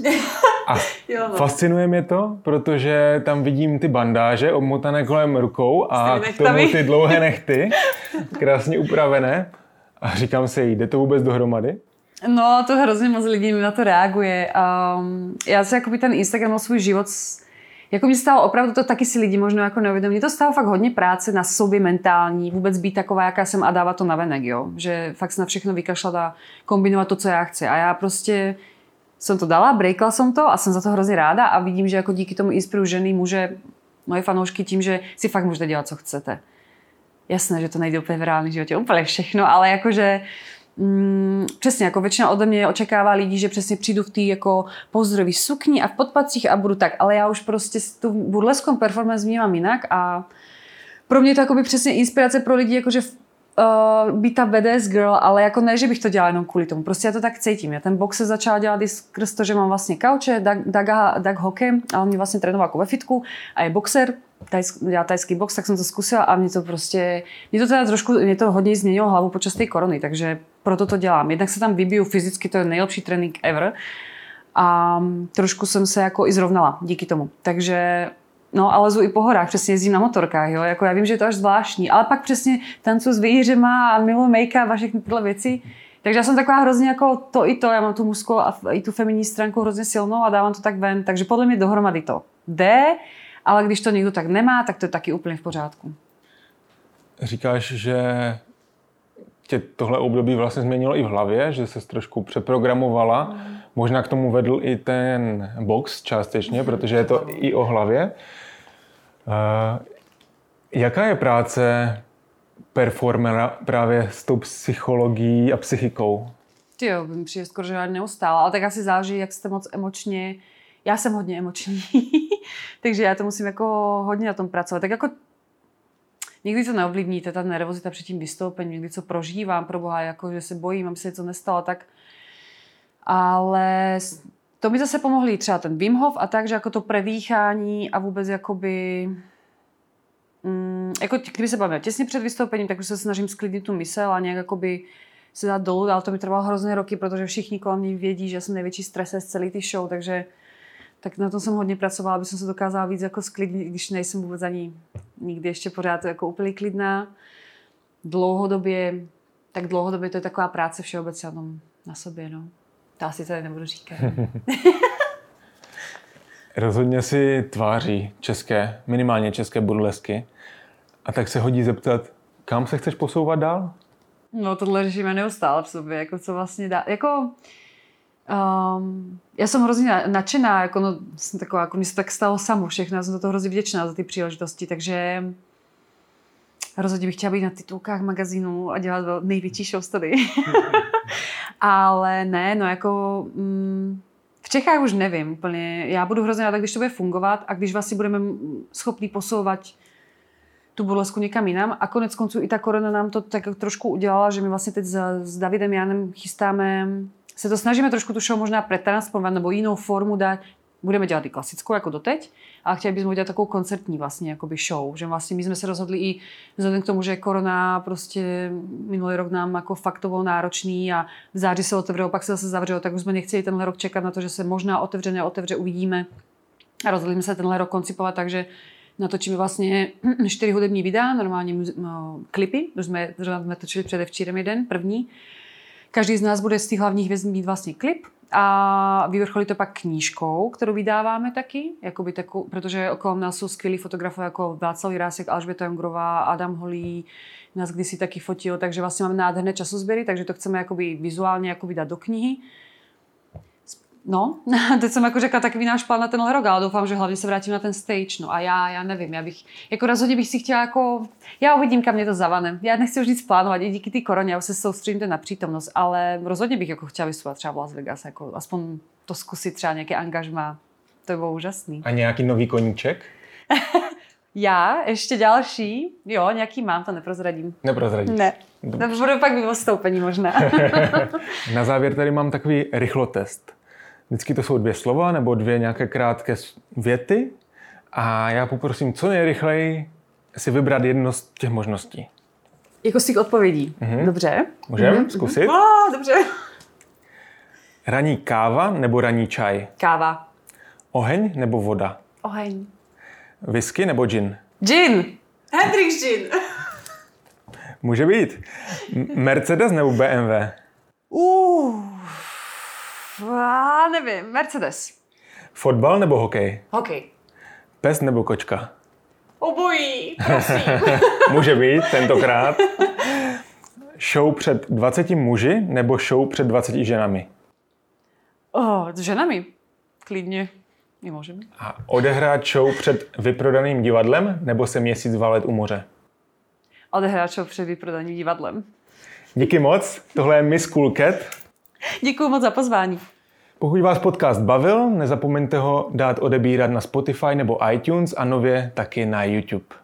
A 0.66 0.74
jo, 1.08 1.28
no. 1.28 1.34
fascinuje 1.34 1.86
mě 1.86 2.02
to, 2.02 2.36
protože 2.42 3.22
tam 3.24 3.42
vidím 3.42 3.78
ty 3.78 3.88
bandáže 3.88 4.52
obmotané 4.52 5.04
kolem 5.04 5.36
rukou 5.36 5.92
a 5.92 6.20
k 6.20 6.38
tomu 6.38 6.68
ty 6.72 6.82
dlouhé 6.82 7.20
nechty, 7.20 7.70
krásně 8.38 8.78
upravené. 8.78 9.50
A 10.00 10.14
říkám 10.14 10.48
si, 10.48 10.70
jde 10.70 10.86
to 10.86 10.98
vůbec 10.98 11.22
dohromady? 11.22 11.76
No, 12.28 12.64
to 12.66 12.76
hrozně 12.76 13.08
moc 13.08 13.24
lidí 13.24 13.52
na 13.52 13.70
to 13.70 13.84
reaguje. 13.84 14.52
Um, 14.98 15.34
já 15.46 15.64
si 15.64 15.74
jakoby 15.74 15.98
ten 15.98 16.12
Instagram 16.12 16.58
svůj 16.58 16.78
život 16.78 17.06
jako 17.90 18.06
mi 18.06 18.14
stalo 18.14 18.42
opravdu 18.42 18.72
to 18.72 18.84
taky 18.84 19.04
si 19.04 19.18
lidi 19.18 19.38
možná 19.38 19.64
jako 19.64 19.80
neuvědomí. 19.80 20.20
To 20.20 20.30
stalo 20.30 20.52
fakt 20.52 20.66
hodně 20.66 20.90
práce 20.90 21.32
na 21.32 21.44
sobě 21.44 21.80
mentální, 21.80 22.50
vůbec 22.50 22.78
být 22.78 22.92
taková, 22.92 23.24
jaká 23.24 23.44
jsem 23.44 23.62
a 23.64 23.70
dávat 23.70 23.96
to 23.96 24.04
na 24.04 24.16
venek, 24.16 24.42
jo. 24.44 24.70
Že 24.76 25.14
fakt 25.16 25.32
se 25.32 25.42
na 25.42 25.46
všechno 25.46 25.74
vykašlat 25.74 26.14
a 26.14 26.34
kombinovat 26.66 27.08
to, 27.08 27.16
co 27.16 27.28
já 27.28 27.44
chci. 27.44 27.68
A 27.68 27.76
já 27.76 27.94
prostě 27.94 28.56
jsem 29.18 29.38
to 29.38 29.46
dala, 29.46 29.72
breakla 29.72 30.10
jsem 30.10 30.32
to 30.32 30.48
a 30.48 30.56
jsem 30.56 30.72
za 30.72 30.80
to 30.80 30.88
hrozně 30.88 31.16
ráda 31.16 31.46
a 31.46 31.60
vidím, 31.60 31.88
že 31.88 31.96
jako 31.96 32.12
díky 32.12 32.34
tomu 32.34 32.50
inspiruju 32.50 32.86
ženy, 32.86 33.12
muže, 33.12 33.56
moje 34.06 34.22
fanoušky 34.22 34.64
tím, 34.64 34.82
že 34.82 35.00
si 35.16 35.28
fakt 35.28 35.44
můžete 35.44 35.66
dělat, 35.66 35.88
co 35.88 35.96
chcete. 35.96 36.40
Jasné, 37.28 37.60
že 37.60 37.68
to 37.68 37.78
nejde 37.78 37.98
úplně 37.98 38.18
v 38.18 38.22
reálném 38.22 38.52
životě, 38.52 38.76
úplně 38.76 39.04
všechno, 39.04 39.50
ale 39.50 39.70
jakože 39.70 40.20
Mm, 40.80 41.46
přesně, 41.58 41.84
jako 41.84 42.00
většina 42.00 42.30
ode 42.30 42.46
mě 42.46 42.68
očekává 42.68 43.12
lidí, 43.12 43.38
že 43.38 43.48
přesně 43.48 43.76
přijdu 43.76 44.02
v 44.02 44.10
té 44.10 44.20
jako 44.20 44.64
pozdrový 44.90 45.32
sukni 45.32 45.82
a 45.82 45.88
v 45.88 45.92
podpacích 45.92 46.50
a 46.50 46.56
budu 46.56 46.74
tak, 46.74 46.96
ale 46.98 47.14
já 47.14 47.28
už 47.28 47.40
prostě 47.40 47.78
tu 48.00 48.12
burleskou 48.12 48.76
performance 48.76 49.26
vnímám 49.26 49.54
jinak 49.54 49.86
a 49.90 50.28
pro 51.08 51.20
mě 51.20 51.34
to 51.34 51.40
jako 51.40 51.54
by 51.54 51.62
přesně 51.62 51.94
inspirace 51.94 52.40
pro 52.40 52.54
lidi, 52.54 52.74
jakože 52.74 53.00
uh, 53.60 54.18
být 54.18 54.34
ta 54.34 54.46
badass 54.46 54.88
girl, 54.88 55.18
ale 55.20 55.42
jako 55.42 55.60
ne, 55.60 55.76
že 55.76 55.88
bych 55.88 55.98
to 55.98 56.08
dělala 56.08 56.28
jenom 56.28 56.44
kvůli 56.44 56.66
tomu. 56.66 56.82
Prostě 56.82 57.08
já 57.08 57.12
to 57.12 57.20
tak 57.20 57.38
cítím. 57.38 57.72
Já 57.72 57.80
ten 57.80 57.96
box 57.96 58.16
se 58.16 58.26
začala 58.26 58.58
dělat 58.58 58.82
i 58.82 58.88
skrz 58.88 59.34
to, 59.34 59.44
že 59.44 59.54
mám 59.54 59.68
vlastně 59.68 59.96
kauče, 59.96 60.44
Doug 61.18 61.38
Hockey, 61.38 61.80
a 61.94 62.02
on 62.02 62.08
mě 62.08 62.16
vlastně 62.16 62.40
trénoval 62.40 62.68
jako 62.68 62.78
ve 62.78 62.86
fitku 62.86 63.22
a 63.56 63.62
je 63.62 63.70
boxer, 63.70 64.14
tajsk, 64.50 64.84
dělá 64.84 65.04
tajský 65.04 65.34
box, 65.34 65.54
tak 65.54 65.66
jsem 65.66 65.76
to 65.76 65.84
zkusila 65.84 66.22
a 66.22 66.36
mě 66.36 66.50
to 66.50 66.62
prostě, 66.62 67.22
mě 67.52 67.60
to 67.60 67.66
teda 67.68 67.84
trošku, 67.84 68.12
mě 68.12 68.36
to 68.36 68.52
hodně 68.52 68.76
změnilo 68.76 69.08
hlavu 69.08 69.28
počas 69.28 69.54
té 69.54 69.66
korony, 69.66 70.00
takže 70.00 70.38
proto 70.62 70.86
to 70.86 70.96
dělám. 70.96 71.30
Jednak 71.30 71.48
se 71.48 71.60
tam 71.60 71.74
vybiju 71.74 72.04
fyzicky, 72.04 72.48
to 72.48 72.58
je 72.58 72.64
nejlepší 72.64 73.02
trénink 73.02 73.38
ever 73.42 73.72
a 74.54 75.00
trošku 75.34 75.66
jsem 75.66 75.86
se 75.86 76.02
jako 76.02 76.26
i 76.26 76.32
zrovnala 76.32 76.78
díky 76.82 77.06
tomu. 77.06 77.30
Takže 77.42 78.10
No 78.52 78.74
a 78.74 78.78
lezu 78.78 79.02
i 79.02 79.08
po 79.08 79.22
horách, 79.22 79.48
přesně 79.48 79.74
jezdím 79.74 79.92
na 79.92 79.98
motorkách, 79.98 80.50
jo. 80.50 80.62
Jako 80.62 80.84
já 80.84 80.92
vím, 80.92 81.06
že 81.06 81.14
je 81.14 81.18
to 81.18 81.24
až 81.24 81.34
zvláštní, 81.34 81.90
ale 81.90 82.04
pak 82.04 82.22
přesně 82.22 82.58
tancu 82.82 83.12
s 83.12 83.18
výjířema 83.18 83.90
a 83.90 83.98
miluji 83.98 84.30
make-up 84.30 84.72
a 84.72 84.76
všechny 84.76 85.00
tyhle 85.00 85.22
věci. 85.22 85.62
Takže 86.02 86.18
já 86.18 86.22
jsem 86.22 86.36
taková 86.36 86.58
hrozně 86.60 86.88
jako 86.88 87.16
to 87.16 87.48
i 87.48 87.54
to, 87.54 87.66
já 87.66 87.80
mám 87.80 87.94
tu 87.94 88.04
mužskou 88.04 88.38
a 88.38 88.58
i 88.72 88.80
tu 88.80 88.92
feminní 88.92 89.24
stránku 89.24 89.60
hrozně 89.60 89.84
silnou 89.84 90.24
a 90.24 90.30
dávám 90.30 90.52
to 90.54 90.60
tak 90.60 90.78
ven, 90.78 91.04
takže 91.04 91.24
podle 91.24 91.46
mě 91.46 91.56
dohromady 91.56 92.02
to 92.02 92.22
jde, 92.48 92.84
ale 93.44 93.64
když 93.64 93.80
to 93.80 93.90
někdo 93.90 94.12
tak 94.12 94.26
nemá, 94.26 94.62
tak 94.62 94.78
to 94.78 94.86
je 94.86 94.90
taky 94.90 95.12
úplně 95.12 95.36
v 95.36 95.40
pořádku. 95.40 95.94
Říkáš, 97.22 97.72
že 97.72 97.96
tě 99.50 99.58
tohle 99.58 99.98
období 99.98 100.34
vlastně 100.34 100.62
změnilo 100.62 100.96
i 100.96 101.02
v 101.02 101.06
hlavě, 101.06 101.52
že 101.52 101.66
se 101.66 101.88
trošku 101.88 102.22
přeprogramovala. 102.22 103.24
Mm. 103.24 103.56
Možná 103.76 104.02
k 104.02 104.08
tomu 104.08 104.30
vedl 104.30 104.60
i 104.62 104.76
ten 104.76 105.52
box 105.60 106.02
částečně, 106.02 106.64
protože 106.64 106.96
je 106.96 107.04
to 107.04 107.24
i 107.28 107.54
o 107.54 107.64
hlavě. 107.64 108.12
Uh, 109.26 109.86
jaká 110.72 111.06
je 111.06 111.14
práce 111.14 112.02
performera 112.72 113.58
právě 113.64 114.08
s 114.10 114.24
tou 114.24 114.36
psychologií 114.36 115.52
a 115.52 115.56
psychikou? 115.56 116.30
Ty 116.76 116.86
jo, 116.86 117.06
mi 117.06 117.24
přijde 117.24 117.46
skoro, 117.46 117.68
že 117.68 117.86
neustále, 117.86 118.40
ale 118.40 118.50
tak 118.50 118.62
asi 118.62 118.82
záleží, 118.82 119.18
jak 119.18 119.32
jste 119.32 119.48
moc 119.48 119.68
emočně 119.72 120.34
já 120.84 120.96
jsem 120.96 121.12
hodně 121.12 121.38
emoční, 121.38 121.82
takže 122.82 123.02
já 123.02 123.14
to 123.14 123.24
musím 123.24 123.46
jako 123.46 123.64
hodně 124.06 124.26
na 124.26 124.34
tom 124.34 124.48
pracovat. 124.48 124.80
Tak 124.80 124.90
jako 124.90 125.08
někdy 126.44 126.64
to 126.64 126.72
neovlivníte, 126.72 127.32
ta 127.32 127.42
nervozita 127.42 127.90
před 127.90 128.04
tím 128.04 128.18
vystoupením, 128.18 128.72
někdy 128.72 128.90
co 128.90 129.02
prožívám, 129.02 129.64
pro 129.64 129.78
boha, 129.78 130.00
jako 130.00 130.32
že 130.32 130.40
se 130.40 130.54
bojím, 130.54 130.88
aby 130.88 130.96
se 130.96 131.08
něco 131.08 131.22
nestalo, 131.22 131.62
tak 131.62 131.86
ale 133.02 133.98
to 134.60 134.70
mi 134.70 134.78
zase 134.78 134.98
pomohli 134.98 135.38
třeba 135.38 135.58
ten 135.58 135.78
Wim 135.78 135.94
Hof 135.94 136.14
a 136.18 136.26
tak, 136.26 136.48
že 136.48 136.54
jako 136.54 136.70
to 136.70 136.80
predýchání 136.80 137.90
a 137.90 137.98
vůbec 137.98 138.28
jakoby 138.28 139.08
mm, 140.42 140.92
jako 141.02 141.18
kdyby 141.18 141.48
se 141.48 141.56
bavíme 141.56 141.80
těsně 141.80 142.04
před 142.04 142.22
vystoupením, 142.22 142.68
tak 142.68 142.78
už 142.78 142.86
se 142.86 142.96
snažím 142.96 143.28
sklidnit 143.28 143.64
tu 143.64 143.74
mysl 143.74 144.00
a 144.00 144.20
nějak 144.20 144.36
jakoby 144.36 144.84
se 145.32 145.46
dát 145.46 145.62
dolů, 145.62 145.90
ale 145.90 146.02
to 146.02 146.10
mi 146.10 146.18
trvalo 146.18 146.42
hrozně 146.42 146.74
roky, 146.74 146.96
protože 146.96 147.26
všichni 147.26 147.58
kolem 147.58 147.80
mě 147.80 147.96
vědí, 147.96 148.28
že 148.28 148.40
jsem 148.40 148.54
největší 148.54 148.82
stres 148.82 149.10
z 149.10 149.24
celé 149.24 149.50
ty 149.50 149.60
show, 149.60 149.88
takže 149.88 150.24
tak 151.00 151.18
na 151.18 151.30
tom 151.30 151.40
jsem 151.40 151.54
hodně 151.54 151.76
pracovala, 151.76 152.16
aby 152.16 152.24
jsem 152.24 152.38
se 152.38 152.46
dokázala 152.46 152.86
víc 152.86 153.02
jako 153.02 153.22
sklidnit, 153.22 153.68
když 153.68 153.90
nejsem 153.90 154.22
vůbec 154.22 154.42
ani 154.42 154.72
nikdy 155.20 155.48
ještě 155.48 155.70
pořád 155.70 156.04
jako 156.04 156.28
úplně 156.28 156.52
klidná. 156.52 157.06
Dlouhodobě, 158.04 158.94
tak 159.52 159.66
dlouhodobě 159.66 160.10
to 160.10 160.16
je 160.16 160.20
taková 160.20 160.48
práce 160.48 160.82
všeobecně 160.82 161.30
na, 161.30 161.42
na 161.86 161.94
sobě, 161.94 162.28
no. 162.28 162.44
To 162.96 163.06
asi 163.06 163.26
tady 163.26 163.42
nebudu 163.42 163.64
říkat. 163.64 163.98
Rozhodně 166.56 167.02
si 167.02 167.48
tváří 167.50 168.14
české, 168.20 168.80
minimálně 168.86 169.32
české 169.32 169.60
burlesky. 169.60 170.26
A 171.04 171.12
tak 171.12 171.28
se 171.28 171.40
hodí 171.40 171.62
zeptat, 171.62 172.12
kam 172.44 172.66
se 172.66 172.78
chceš 172.78 172.94
posouvat 172.94 173.38
dál? 173.38 173.72
No 174.32 174.56
tohle 174.56 174.84
řešíme 174.84 175.14
neustále 175.14 175.62
v 175.62 175.68
sobě, 175.68 175.98
jako 175.98 176.18
co 176.18 176.34
vlastně 176.34 176.68
dá. 176.68 176.84
Jako, 176.86 177.30
um, 178.30 179.18
já 179.38 179.46
jsem 179.46 179.62
hrozně 179.62 180.02
nadšená, 180.06 180.62
jako 180.62 180.80
no, 180.80 180.98
jsem 181.16 181.40
taková, 181.40 181.62
jako 181.62 181.76
mi 181.76 181.84
se 181.84 181.94
tak 181.94 182.10
stalo 182.10 182.38
samo 182.38 182.66
všechno, 182.66 182.96
já 182.96 183.02
jsem 183.02 183.12
za 183.12 183.18
to 183.18 183.28
hrozně 183.28 183.50
vděčná 183.50 183.86
za 183.86 183.94
ty 183.94 184.04
příležitosti, 184.04 184.66
takže 184.66 185.24
rozhodně 186.76 187.06
bych 187.06 187.14
chtěla 187.14 187.32
být 187.32 187.42
na 187.42 187.50
titulkách 187.50 188.00
magazínů 188.00 188.70
a 188.70 188.78
dělat 188.78 189.24
největší 189.24 189.64
show 189.64 189.84
tady. 189.90 190.12
Ale 191.60 192.24
ne, 192.24 192.54
no 192.54 192.66
jako 192.66 193.26
mm, 193.34 194.00
v 194.42 194.48
Čechách 194.48 194.82
už 194.82 194.92
nevím 194.92 195.32
úplně. 195.32 195.86
Já 195.88 196.06
budu 196.06 196.22
hrozně 196.22 196.44
ráda, 196.44 196.58
když 196.58 196.72
to 196.72 196.78
bude 196.78 196.88
fungovat 196.88 197.44
a 197.48 197.54
když 197.54 197.72
vlastně 197.72 197.96
budeme 197.96 198.18
schopni 198.72 199.08
posouvat 199.08 199.60
tu 200.74 200.84
burlesku 200.84 201.20
někam 201.20 201.48
jinam. 201.48 201.76
A 201.80 201.86
konec 201.86 202.14
konců 202.14 202.42
i 202.42 202.48
ta 202.48 202.58
korona 202.58 202.90
nám 202.90 203.10
to 203.10 203.20
tak 203.20 203.48
trošku 203.58 203.88
udělala, 203.88 204.30
že 204.30 204.40
my 204.40 204.48
vlastně 204.48 204.72
teď 204.72 204.84
s, 204.84 204.98
s 205.22 205.38
Davidem 205.38 205.72
Janem 205.72 206.12
chystáme, 206.12 206.88
se 207.40 207.48
to 207.48 207.58
snažíme 207.58 207.90
trošku 207.90 208.12
tu 208.12 208.20
show 208.20 208.38
možná 208.38 208.62
pretransformovat 208.62 209.34
nebo 209.34 209.50
jinou 209.50 209.74
formu 209.74 210.16
dát. 210.16 210.40
Budeme 210.82 211.06
dělat 211.06 211.26
i 211.26 211.30
klasickou 211.30 211.74
jako 211.74 211.90
doteď, 211.90 212.30
ale 212.64 212.76
chtěli 212.76 212.94
bychom 212.94 213.10
udělat 213.10 213.26
takovou 213.26 213.46
koncertní 213.46 213.98
vlastně 213.98 214.30
jakoby 214.30 214.56
show, 214.68 214.96
že 214.96 215.06
vlastně 215.06 215.36
my 215.36 215.44
jsme 215.44 215.56
se 215.56 215.66
rozhodli 215.66 215.98
i 215.98 216.20
vzhledem 216.56 216.82
k 216.82 216.86
tomu, 216.86 217.02
že 217.02 217.16
korona 217.16 217.80
prostě 217.80 218.52
minulý 218.86 219.16
rok 219.16 219.30
nám 219.30 219.54
jako 219.54 219.74
fakt 219.74 219.98
to 219.98 220.08
bylo 220.08 220.22
náročný 220.22 220.92
a 220.92 221.06
v 221.34 221.38
září 221.38 221.62
se 221.62 221.76
otevřelo, 221.76 222.08
pak 222.08 222.22
se 222.22 222.32
zase 222.32 222.48
zavřelo, 222.48 222.80
tak 222.80 222.94
už 222.94 223.02
jsme 223.02 223.12
nechtěli 223.12 223.42
tenhle 223.42 223.64
rok 223.64 223.76
čekat 223.76 224.04
na 224.04 224.10
to, 224.10 224.20
že 224.20 224.28
se 224.28 224.44
možná 224.44 224.80
otevře, 224.80 225.12
neotevře, 225.12 225.56
uvidíme. 225.56 226.06
A 226.84 226.90
rozhodli 226.90 227.14
jsme 227.14 227.22
se 227.22 227.34
tenhle 227.34 227.58
rok 227.58 227.68
koncipovat 227.68 228.14
takže 228.14 228.46
natočíme 228.98 229.36
vlastně 229.36 229.92
čtyři 230.28 230.52
hudební 230.52 230.82
videa, 230.82 231.14
normálně 231.14 231.54
no, 231.76 232.20
klipy, 232.30 232.66
už 232.76 232.86
jsme, 232.86 233.14
jsme 233.42 233.56
točili 233.56 233.84
předevčírem 233.84 234.36
jeden, 234.36 234.66
první. 234.66 235.08
Každý 235.90 236.16
z 236.16 236.22
nás 236.22 236.40
bude 236.40 236.58
z 236.58 236.66
těch 236.68 236.80
hlavních 236.80 237.06
hvězd 237.06 237.26
mít 237.26 237.44
vlastně 237.44 237.74
klip 237.74 238.06
a 238.32 239.06
vyvrcholí 239.10 239.46
to 239.46 239.54
pak 239.54 239.80
knížkou, 239.80 240.50
kterou 240.50 240.72
vydáváme 240.72 241.32
taky, 241.32 241.70
jakoby 241.82 242.12
taku, 242.12 242.48
protože 242.50 242.90
okolo 242.90 243.14
nás 243.14 243.36
jsou 243.36 243.48
skvělí 243.48 243.76
fotografové 243.76 244.24
jako 244.24 244.58
Václav 244.60 244.92
Jirásek, 244.92 245.28
Alžběta 245.28 245.64
Jongrová, 245.64 246.18
Adam 246.18 246.56
Holý, 246.56 247.04
nás 247.54 247.70
kdysi 247.70 247.96
taky 247.96 248.20
fotil, 248.20 248.58
takže 248.58 248.80
vlastně 248.80 249.02
máme 249.02 249.14
nádherné 249.14 249.52
časozběry, 249.52 250.04
takže 250.04 250.24
to 250.24 250.32
chceme 250.32 250.58
jakoby 250.58 250.98
vizuálně 251.00 251.48
jakoby 251.48 251.74
dát 251.74 251.88
do 251.88 251.96
knihy. 251.96 252.36
No, 254.04 254.38
teď 254.80 254.92
jsem 254.92 255.04
jako 255.04 255.20
řekla 255.20 255.40
takový 255.40 255.64
náš 255.64 255.82
plán 255.82 256.00
na 256.00 256.08
tenhle 256.08 256.32
rok, 256.32 256.46
ale 256.46 256.60
doufám, 256.60 256.86
že 256.86 256.94
hlavně 256.94 257.16
se 257.16 257.26
vrátím 257.26 257.52
na 257.52 257.58
ten 257.58 257.72
stage. 257.72 258.16
No 258.20 258.32
a 258.32 258.40
já, 258.40 258.68
já 258.70 258.82
nevím, 258.82 259.14
já 259.14 259.22
bych, 259.22 259.36
jako 259.70 259.86
rozhodně 259.86 260.16
bych 260.16 260.28
si 260.28 260.38
chtěla 260.38 260.60
jako, 260.60 261.02
já 261.40 261.54
uvidím, 261.54 261.82
kam 261.82 261.94
mě 261.94 262.04
to 262.04 262.14
zavane. 262.14 262.58
Já 262.62 262.76
nechci 262.76 263.00
už 263.00 263.06
nic 263.06 263.26
plánovat, 263.26 263.62
i 263.62 263.70
díky 263.70 263.90
té 263.90 264.00
koroně, 264.00 264.32
já 264.32 264.38
už 264.38 264.44
se 264.44 264.54
soustředím 264.54 265.08
na 265.08 265.18
přítomnost, 265.18 265.70
ale 265.74 266.20
rozhodně 266.24 266.56
bych 266.56 266.68
jako 266.68 266.86
chtěla 266.86 267.06
vystupovat 267.06 267.38
třeba 267.38 267.52
v 267.52 267.56
Las 267.56 267.72
Vegas, 267.74 268.04
jako 268.04 268.32
aspoň 268.34 268.78
to 269.04 269.14
zkusit 269.14 269.54
třeba 269.54 269.72
nějaké 269.72 269.96
angažma. 269.96 270.56
To 271.04 271.12
by 271.12 271.16
bylo 271.16 271.32
úžasný. 271.32 271.82
A 271.84 271.90
nějaký 271.90 272.22
nový 272.22 272.46
koníček? 272.46 273.04
Já, 274.34 274.82
ještě 274.86 275.16
další, 275.16 275.88
jo, 276.06 276.30
nějaký 276.30 276.62
mám, 276.62 276.84
to 276.84 276.92
neprozradím. 276.92 277.54
Neprozradím. 277.64 278.16
Ne. 278.16 278.32
To 278.70 278.88
bude 278.98 279.16
pak 279.16 279.34
vyvostoupení 279.34 280.00
možná. 280.00 280.32
Na 281.54 281.64
závěr 281.64 281.94
tady 281.94 282.10
mám 282.10 282.30
takový 282.30 282.64
rychlotest. 282.72 283.59
Vždycky 284.10 284.34
to 284.34 284.42
jsou 284.42 284.58
dvě 284.58 284.74
slova 284.74 285.12
nebo 285.12 285.34
dvě 285.34 285.58
nějaké 285.58 285.86
krátké 285.86 286.34
věty 286.76 287.30
a 287.92 288.30
já 288.30 288.46
poprosím 288.46 288.92
co 288.92 289.08
nejrychleji 289.08 289.90
si 290.36 290.50
vybrat 290.50 290.84
jedno 290.84 291.12
z 291.12 291.30
těch 291.38 291.50
možností. 291.50 292.08
Jako 292.84 293.00
z 293.00 293.04
těch 293.04 293.16
odpovědí. 293.16 293.74
Mm-hmm. 293.80 294.06
Dobře. 294.06 294.46
Můžeme 294.68 294.96
mm-hmm. 294.96 295.08
zkusit? 295.08 295.48
Oh, 295.48 295.92
dobře. 295.92 296.14
Raní 297.86 298.16
káva 298.16 298.70
nebo 298.70 299.00
raní 299.00 299.26
čaj? 299.26 299.66
Káva. 299.80 300.28
Oheň 300.92 301.32
nebo 301.34 301.62
voda? 301.62 302.00
Oheň. 302.22 302.66
Whisky 303.42 303.86
nebo 303.86 304.06
gin? 304.06 304.36
Gin. 304.60 305.04
Hendrix 305.52 306.00
gin. 306.02 306.30
Může 307.82 308.06
být. 308.06 308.42
Mercedes 309.14 309.72
nebo 309.72 309.90
BMW? 309.90 310.50
Uh. 311.08 311.99
Já 313.26 313.88
nevím, 313.88 314.32
Mercedes. 314.32 314.98
Fotbal 315.52 315.98
nebo 315.98 316.18
hokej? 316.18 316.60
Hokej. 316.70 317.02
Pes 317.80 318.00
nebo 318.00 318.24
kočka? 318.24 318.72
Obojí, 319.38 320.16
prosím. 320.26 320.58
Může 321.32 321.54
být 321.54 321.82
tentokrát. 321.90 322.56
Show 324.12 324.34
před 324.34 324.70
20 324.70 325.10
muži 325.10 325.60
nebo 325.60 325.98
show 325.98 326.28
před 326.28 326.46
20 326.46 326.74
ženami? 326.74 327.28
Oh, 328.52 328.90
s 328.92 328.98
ženami. 328.98 329.44
Klidně. 330.04 330.48
Můžeme. 331.02 331.40
A 331.58 331.76
odehrát 331.86 332.46
show 332.46 332.76
před 332.78 333.16
vyprodaným 333.18 333.82
divadlem 333.82 334.38
nebo 334.42 334.66
se 334.66 334.80
měsíc 334.80 335.14
valet 335.14 335.44
u 335.44 335.50
moře? 335.52 335.84
Odehrát 336.90 337.30
show 337.30 337.48
před 337.48 337.64
vyprodaným 337.64 338.16
divadlem. 338.16 338.64
Díky 339.34 339.58
moc. 339.58 340.02
Tohle 340.14 340.36
je 340.36 340.42
Miss 340.42 340.66
Cool 340.66 340.90
Cat. 340.90 341.14
Děkuji 342.02 342.28
moc 342.28 342.42
za 342.42 342.50
pozvání. 342.50 343.00
Pokud 343.58 343.80
vás 343.80 343.98
podcast 343.98 344.40
bavil, 344.40 344.90
nezapomeňte 344.90 345.58
ho 345.58 345.90
dát 345.94 346.18
odebírat 346.18 346.70
na 346.70 346.80
Spotify 346.80 347.34
nebo 347.34 347.72
iTunes 347.72 348.14
a 348.16 348.24
nově 348.24 348.72
taky 348.74 349.06
na 349.06 349.24
YouTube. 349.24 349.79